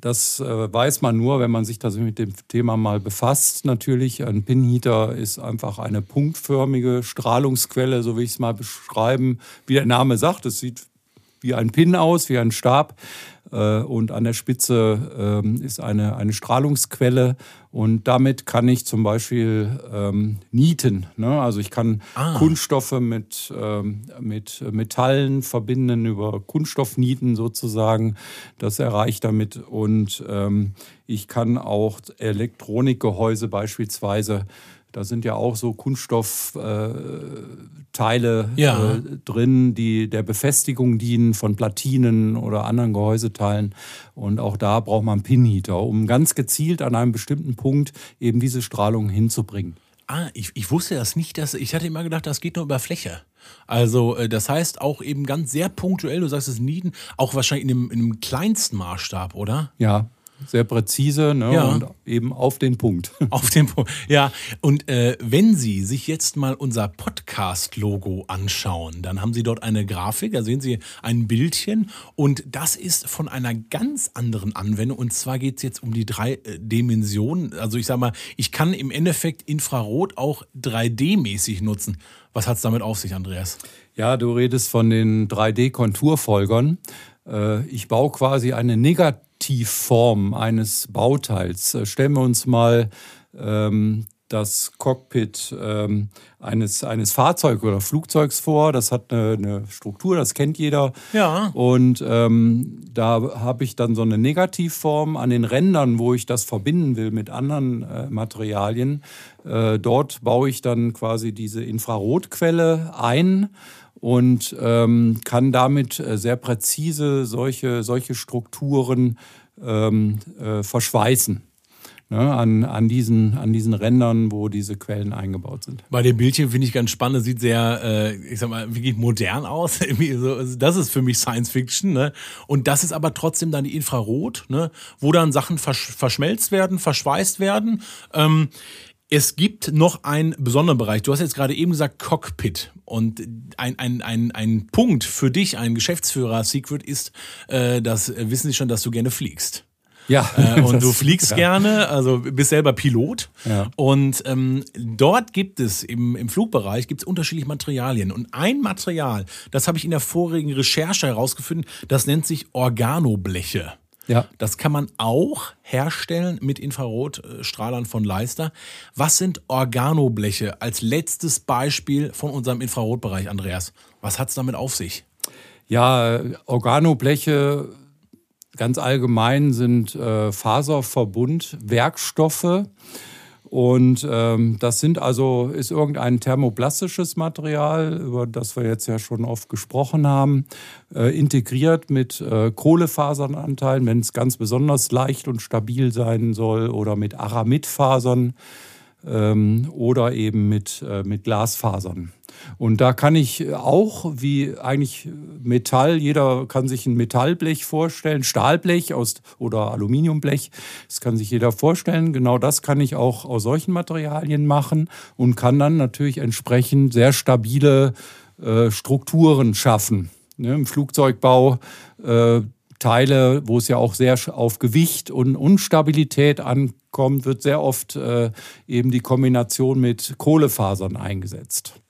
das 0.01 0.38
äh, 0.38 0.72
weiß 0.72 1.03
man 1.03 1.16
nur, 1.16 1.40
wenn 1.40 1.51
man 1.51 1.64
sich 1.64 1.78
das 1.78 1.97
mit 1.97 2.18
dem 2.18 2.32
Thema 2.47 2.76
mal 2.76 3.01
befasst. 3.01 3.64
Natürlich, 3.64 4.24
ein 4.24 4.45
Pin-Heater 4.45 5.16
ist 5.16 5.40
einfach 5.40 5.78
eine 5.78 6.03
punktförmige 6.03 7.03
Strahlungsquelle, 7.03 8.03
so 8.03 8.18
wie 8.18 8.22
ich 8.22 8.30
es 8.30 8.38
mal 8.38 8.55
beschreiben. 8.55 9.38
Wie 9.66 9.74
der 9.74 9.86
Name 9.86 10.16
sagt, 10.16 10.47
es 10.47 10.61
sieht 10.61 10.82
wie 11.40 11.55
ein 11.55 11.70
Pin 11.70 11.97
aus, 11.97 12.28
wie 12.28 12.38
ein 12.38 12.53
Stab. 12.53 12.95
Äh, 13.53 13.82
und 13.82 14.11
an 14.11 14.24
der 14.24 14.32
Spitze 14.32 15.12
ähm, 15.16 15.62
ist 15.62 15.80
eine, 15.80 16.16
eine 16.16 16.32
Strahlungsquelle 16.32 17.36
und 17.70 18.07
damit 18.09 18.44
kann 18.46 18.68
ich 18.68 18.84
zum 18.86 19.03
Beispiel 19.03 19.80
ähm, 19.92 20.38
nieten. 20.50 21.07
Ne? 21.16 21.40
Also 21.40 21.61
ich 21.61 21.70
kann 21.70 22.03
ah. 22.14 22.36
Kunststoffe 22.38 23.00
mit, 23.00 23.53
ähm, 23.57 24.03
mit 24.20 24.64
Metallen 24.72 25.42
verbinden 25.42 26.07
über 26.07 26.40
Kunststoffnieten 26.40 27.36
sozusagen. 27.36 28.16
Das 28.59 28.78
erreicht 28.78 29.24
damit 29.24 29.57
und 29.57 30.24
ähm, 30.28 30.72
ich 31.07 31.28
kann 31.28 31.59
auch 31.59 32.00
Elektronikgehäuse 32.18 33.48
beispielsweise 33.48 34.46
da 34.93 35.05
sind 35.05 35.24
ja 35.24 35.34
auch 35.34 35.57
so 35.57 35.72
Kunststoffteile 35.72 38.51
äh, 38.57 38.61
ja. 38.61 38.95
äh, 38.95 39.01
drin, 39.24 39.74
die 39.74 40.09
der 40.09 40.22
Befestigung 40.22 40.99
dienen 40.99 41.34
von 41.34 41.57
Platinen 41.57 42.36
oder 42.36 42.64
anderen 42.64 42.93
Gehäuseteilen. 42.93 43.74
Und 44.14 44.38
auch 44.38 44.57
da 44.57 44.80
braucht 44.80 45.05
man 45.05 45.22
Pinheater, 45.22 45.80
um 45.80 46.07
ganz 46.07 46.34
gezielt 46.34 46.82
an 46.82 46.95
einem 46.95 47.12
bestimmten 47.12 47.57
Punkt 47.57 47.93
eben 48.20 48.38
diese 48.38 48.62
Strahlung 48.62 49.09
hinzubringen. 49.09 49.76
Ah, 50.07 50.28
ich, 50.34 50.51
ich 50.55 50.70
wusste 50.70 50.97
das 50.97 51.16
nicht, 51.16 51.38
dass 51.38 51.55
ich 51.55 51.74
hatte 51.74 51.86
immer 51.86 52.03
gedacht, 52.03 52.26
das 52.26 52.40
geht 52.40 52.57
nur 52.57 52.66
über 52.66 52.78
Fläche. 52.78 53.22
Also 53.66 54.16
äh, 54.16 54.28
das 54.28 54.49
heißt 54.49 54.80
auch 54.80 55.01
eben 55.01 55.24
ganz 55.24 55.51
sehr 55.51 55.68
punktuell, 55.68 56.20
du 56.20 56.28
sagst 56.28 56.49
es 56.49 56.61
Nieden, 56.61 56.93
auch 57.16 57.34
wahrscheinlich 57.34 57.64
in 57.64 57.70
einem, 57.70 57.90
in 57.90 57.99
einem 58.01 58.20
kleinsten 58.20 58.76
Maßstab, 58.76 59.34
oder? 59.34 59.72
Ja, 59.78 60.09
sehr 60.47 60.64
präzise 60.64 61.34
ne? 61.34 61.55
ja. 61.55 61.64
und 61.64 61.86
eben 62.07 62.32
auf 62.32 62.59
den 62.59 62.78
Punkt. 62.78 63.12
Auf 63.30 63.51
den 63.51 63.66
Punkt, 63.66 63.90
ja. 64.09 64.32
Und 64.61 64.88
äh, 64.88 65.16
wenn 65.20 65.55
Sie 65.55 65.84
sich 65.84 66.07
jetzt 66.07 66.36
mal 66.36 66.55
unser 66.55 66.88
Podcast-Logo 66.88 68.24
anschauen, 68.28 69.03
dann 69.03 69.20
haben 69.20 69.32
Sie 69.32 69.43
dort 69.43 69.62
eine 69.62 69.86
Grafik, 69.86 70.32
da 70.32 70.43
sehen 70.43 70.61
Sie 70.61 70.78
ein 71.03 71.26
Bildchen 71.26 71.90
und 72.14 72.45
das 72.47 72.76
ist 72.76 73.09
von 73.09 73.28
einer 73.28 73.55
ganz 73.55 74.11
anderen 74.14 74.55
Anwendung 74.55 74.99
und 74.99 75.12
zwar 75.12 75.38
geht 75.38 75.57
es 75.59 75.62
jetzt 75.62 75.82
um 75.82 75.95
die 75.95 76.05
drei 76.05 76.34
äh, 76.34 76.59
Dimensionen. 76.59 77.55
Also 77.55 77.78
ich 77.78 77.86
sage 77.86 78.01
mal, 78.01 78.12
ich 78.36 78.53
kann 78.53 78.74
im 78.74 78.90
Endeffekt 78.90 79.43
Infrarot 79.43 80.18
auch 80.18 80.43
3D-mäßig 80.61 81.62
nutzen. 81.62 81.99
Was 82.32 82.47
hat 82.47 82.57
es 82.57 82.62
damit 82.62 82.82
auf 82.82 82.99
sich, 82.99 83.14
Andreas? 83.14 83.59
Ja, 83.95 84.16
du 84.16 84.32
redest 84.32 84.68
von 84.68 84.88
den 84.90 85.28
3D-Konturfolgern. 85.28 86.78
Äh, 87.26 87.66
ich 87.66 87.88
baue 87.88 88.11
quasi 88.11 88.53
eine 88.53 88.76
negative 88.76 89.32
Tiefform 89.43 90.34
eines 90.34 90.86
Bauteils. 90.88 91.74
Äh, 91.74 91.84
stellen 91.84 92.12
wir 92.12 92.20
uns 92.20 92.47
mal 92.47 92.90
ähm, 93.36 94.07
das 94.28 94.72
Cockpit 94.78 95.55
ähm, 95.61 96.09
eines, 96.38 96.84
eines 96.84 97.12
Fahrzeugs 97.12 97.62
oder 97.62 97.80
Flugzeugs 97.80 98.40
vor. 98.40 98.72
Das 98.72 98.93
hat 98.93 99.12
eine, 99.12 99.32
eine 99.32 99.64
Struktur, 99.68 100.16
das 100.16 100.32
kennt 100.34 100.59
jeder. 100.59 100.93
Ja. 101.12 101.51
Und 101.55 102.03
ähm, 102.07 102.80
da 102.90 103.20
habe 103.40 103.64
ich 103.64 103.76
dann 103.76 103.95
so 103.95 104.03
eine 104.03 104.16
Negativform 104.16 105.16
an 105.16 105.30
den 105.30 105.45
Rändern, 105.45 105.99
wo 105.99 106.14
ich 106.14 106.24
das 106.24 106.45
verbinden 106.45 106.97
will 106.97 107.11
mit 107.11 107.30
anderen 107.30 107.82
äh, 107.82 108.09
Materialien. 108.11 109.03
Äh, 109.45 109.78
dort 109.78 110.22
baue 110.22 110.49
ich 110.49 110.62
dann 110.62 110.93
quasi 110.93 111.32
diese 111.32 111.62
Infrarotquelle 111.62 112.95
ein 112.97 113.51
und 114.03 114.57
ähm, 114.61 115.20
kann 115.24 115.53
damit 115.53 116.00
äh, 116.00 116.18
sehr 116.18 116.34
präzise 116.34 117.24
solche, 117.24 117.84
solche 117.84 118.16
Strukturen 118.16 119.16
ähm, 119.62 120.18
äh, 120.40 120.64
verschweißen. 120.64 121.42
Ne, 122.11 122.18
an, 122.18 122.64
an, 122.64 122.88
diesen, 122.88 123.38
an 123.38 123.55
diesen 123.55 123.72
Rändern, 123.72 124.30
wo 124.32 124.50
diese 124.50 124.76
Quellen 124.76 125.14
eingebaut 125.14 125.64
sind. 125.64 125.82
Bei 125.88 126.03
dem 126.03 126.18
Bildchen 126.18 126.50
finde 126.50 126.66
ich 126.66 126.72
ganz 126.74 126.90
spannend, 126.90 127.24
sieht 127.24 127.40
sehr, 127.40 127.80
äh, 127.82 128.16
ich 128.16 128.38
sag 128.38 128.50
mal, 128.50 128.74
wirklich 128.74 128.96
modern 128.96 129.46
aus. 129.46 129.80
Also 129.98 130.57
das 130.57 130.76
ist 130.76 130.90
für 130.90 131.00
mich 131.00 131.16
Science 131.16 131.48
Fiction. 131.48 131.94
Ne? 131.94 132.12
Und 132.46 132.68
das 132.68 132.84
ist 132.84 132.92
aber 132.92 133.14
trotzdem 133.14 133.50
dann 133.50 133.64
die 133.64 133.74
Infrarot, 133.74 134.44
ne? 134.48 134.70
wo 134.98 135.12
dann 135.12 135.32
Sachen 135.32 135.57
versch 135.57 135.90
verschmelzt 135.92 136.53
werden, 136.53 136.78
verschweißt 136.78 137.40
werden. 137.40 137.80
Ähm, 138.12 138.48
es 139.13 139.37
gibt 139.37 139.73
noch 139.73 140.05
einen 140.05 140.35
besonderen 140.39 140.79
Bereich. 140.79 141.03
Du 141.03 141.13
hast 141.13 141.21
jetzt 141.21 141.35
gerade 141.35 141.55
eben 141.55 141.73
gesagt 141.73 141.99
Cockpit. 141.99 142.73
Und 142.87 143.21
ein, 143.59 143.79
ein, 143.79 144.01
ein, 144.01 144.31
ein 144.31 144.69
Punkt 144.73 145.05
für 145.05 145.31
dich, 145.31 145.59
ein 145.59 145.75
Geschäftsführer, 145.75 146.45
Secret, 146.45 146.83
ist, 146.83 147.13
äh, 147.49 147.83
das 147.83 148.11
wissen 148.17 148.47
Sie 148.47 148.55
schon, 148.55 148.69
dass 148.69 148.81
du 148.81 148.91
gerne 148.91 149.11
fliegst. 149.11 149.67
Ja. 150.09 150.31
Äh, 150.39 150.63
und 150.63 150.83
du 150.83 150.93
fliegst 150.93 151.33
ja. 151.33 151.37
gerne, 151.37 151.91
also 151.91 152.21
bist 152.21 152.49
selber 152.49 152.73
Pilot. 152.73 153.29
Ja. 153.45 153.71
Und 153.77 154.23
ähm, 154.25 154.65
dort 154.75 155.35
gibt 155.35 155.61
es 155.61 155.83
im, 155.83 156.17
im 156.17 156.31
Flugbereich 156.31 156.89
gibt's 156.89 157.05
unterschiedliche 157.05 157.47
Materialien. 157.47 158.13
Und 158.13 158.29
ein 158.33 158.63
Material, 158.63 159.27
das 159.51 159.69
habe 159.69 159.77
ich 159.77 159.85
in 159.85 159.91
der 159.91 160.01
vorigen 160.01 160.55
Recherche 160.55 161.07
herausgefunden, 161.07 161.67
das 161.87 162.07
nennt 162.07 162.27
sich 162.27 162.47
Organobleche. 162.53 163.75
Ja. 164.13 164.27
Das 164.39 164.59
kann 164.59 164.73
man 164.73 164.89
auch 164.99 165.53
herstellen 165.63 166.39
mit 166.43 166.59
Infrarotstrahlern 166.59 167.87
von 167.87 168.05
Leister. 168.05 168.53
Was 168.95 169.17
sind 169.19 169.43
Organobleche 169.49 170.61
als 170.61 170.83
letztes 170.83 171.41
Beispiel 171.41 172.13
von 172.13 172.31
unserem 172.31 172.61
Infrarotbereich, 172.61 173.31
Andreas? 173.31 173.73
Was 174.01 174.19
hat 174.19 174.29
es 174.29 174.35
damit 174.35 174.55
auf 174.55 174.75
sich? 174.75 175.05
Ja, 175.67 176.21
Organobleche 176.47 177.71
ganz 178.57 178.79
allgemein 178.79 179.53
sind 179.53 179.95
äh, 179.95 180.33
Faserverbundwerkstoffe 180.33 182.65
Und 183.53 184.09
ähm, 184.11 184.57
das 184.61 184.80
sind 184.80 184.98
also, 184.98 185.50
ist 185.55 185.70
irgendein 185.70 186.20
thermoplastisches 186.20 187.16
Material, 187.16 188.00
über 188.00 188.26
das 188.26 188.57
wir 188.57 188.64
jetzt 188.64 188.86
ja 188.86 188.98
schon 188.98 189.26
oft 189.26 189.50
gesprochen 189.50 190.07
haben, 190.07 190.46
äh, 190.94 191.14
integriert 191.14 191.90
mit 191.90 192.22
äh, 192.22 192.50
Kohlefasernanteilen, 192.50 193.84
wenn 193.84 194.00
es 194.00 194.14
ganz 194.14 194.38
besonders 194.38 194.90
leicht 194.90 195.28
und 195.28 195.42
stabil 195.42 195.92
sein 195.92 196.32
soll, 196.32 196.70
oder 196.70 196.96
mit 196.96 197.20
Aramidfasern 197.20 198.32
ähm, 199.07 199.70
oder 199.70 200.14
eben 200.14 200.48
mit, 200.48 200.82
äh, 200.88 201.03
mit 201.03 201.24
Glasfasern. 201.24 202.11
Und 202.59 202.80
da 202.80 202.93
kann 202.93 203.16
ich 203.16 203.53
auch, 203.55 204.12
wie 204.16 204.59
eigentlich 204.59 205.09
Metall, 205.43 205.97
jeder 205.97 206.47
kann 206.47 206.68
sich 206.68 206.86
ein 206.86 206.95
Metallblech 206.95 207.64
vorstellen, 207.64 208.22
Stahlblech 208.22 208.95
aus, 208.95 209.14
oder 209.38 209.72
Aluminiumblech, 209.72 210.51
das 210.88 211.01
kann 211.01 211.16
sich 211.16 211.30
jeder 211.30 211.53
vorstellen. 211.53 212.12
Genau 212.12 212.38
das 212.38 212.62
kann 212.62 212.80
ich 212.80 212.95
auch 212.95 213.24
aus 213.24 213.43
solchen 213.43 213.72
Materialien 213.72 214.47
machen 214.47 214.88
und 215.16 215.36
kann 215.36 215.59
dann 215.59 215.76
natürlich 215.76 216.18
entsprechend 216.18 216.93
sehr 216.93 217.12
stabile 217.12 217.95
äh, 218.40 218.70
Strukturen 218.70 219.55
schaffen. 219.55 220.11
Ne, 220.36 220.55
Im 220.55 220.66
Flugzeugbau 220.66 221.59
äh, 222.03 222.40
Teile, 222.82 223.43
wo 223.47 223.59
es 223.59 223.68
ja 223.68 223.76
auch 223.76 223.95
sehr 223.95 224.16
auf 224.26 224.59
Gewicht 224.59 225.11
und 225.11 225.36
Unstabilität 225.36 226.40
ankommt, 226.40 227.24
wird 227.24 227.43
sehr 227.43 227.62
oft 227.62 227.95
äh, 227.95 228.32
eben 228.66 228.90
die 228.90 229.01
Kombination 229.01 229.80
mit 229.80 230.14
Kohlefasern 230.18 230.97
eingesetzt 230.97 231.82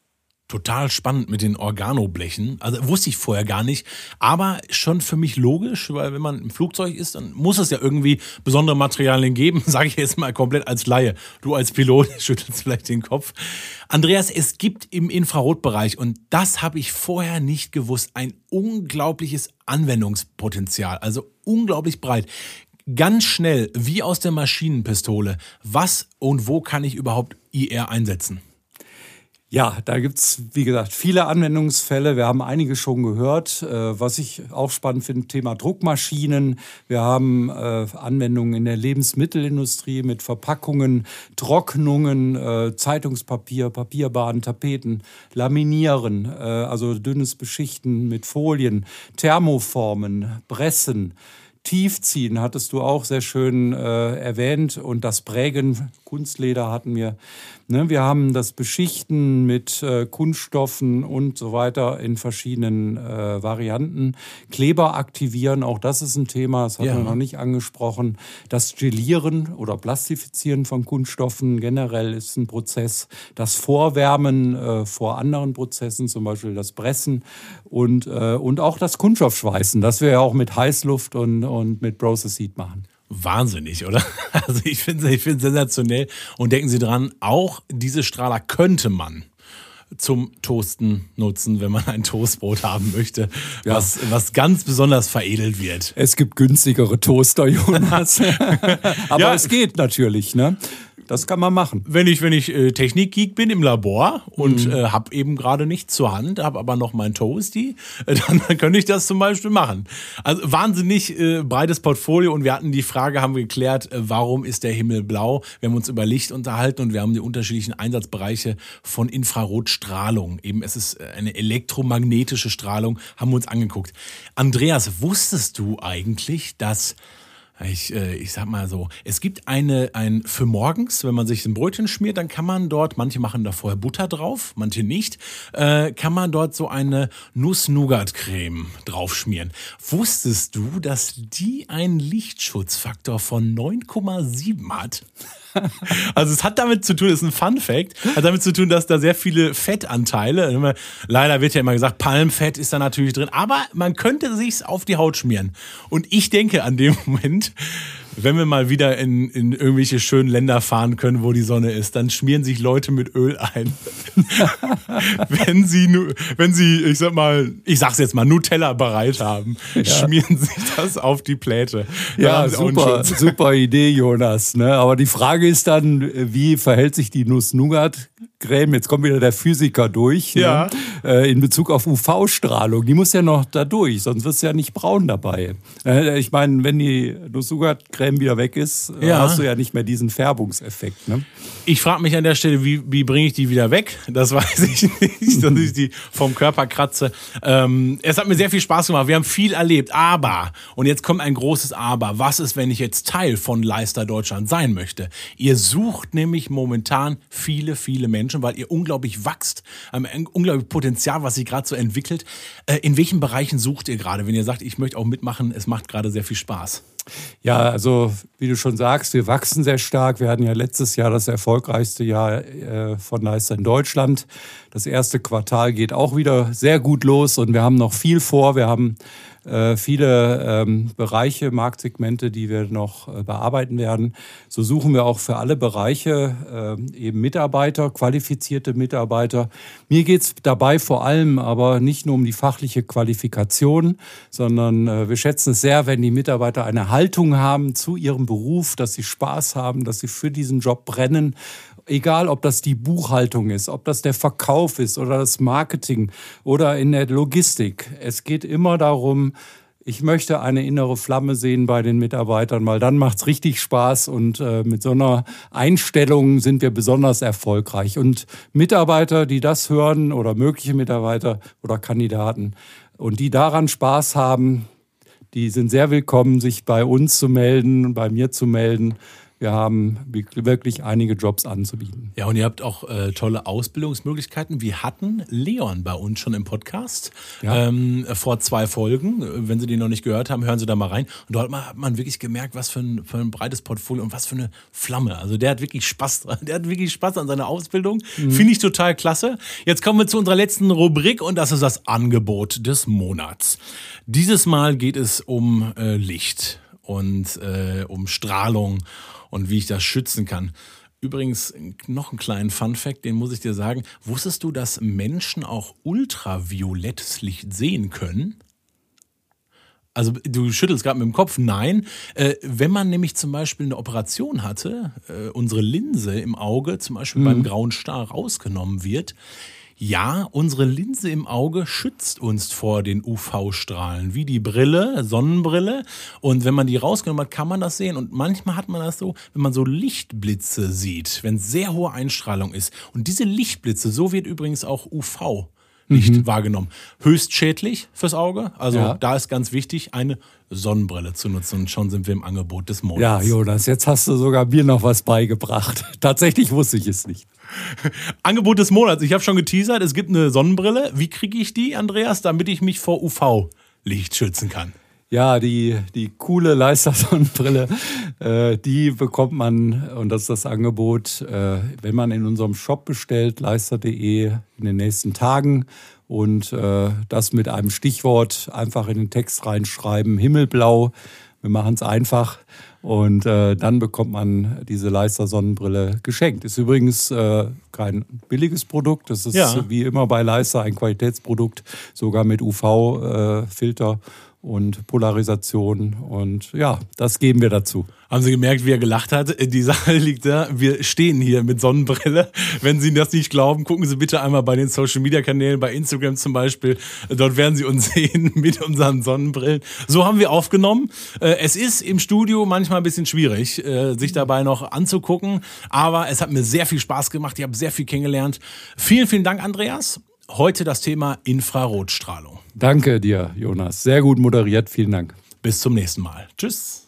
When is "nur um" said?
242.06-242.24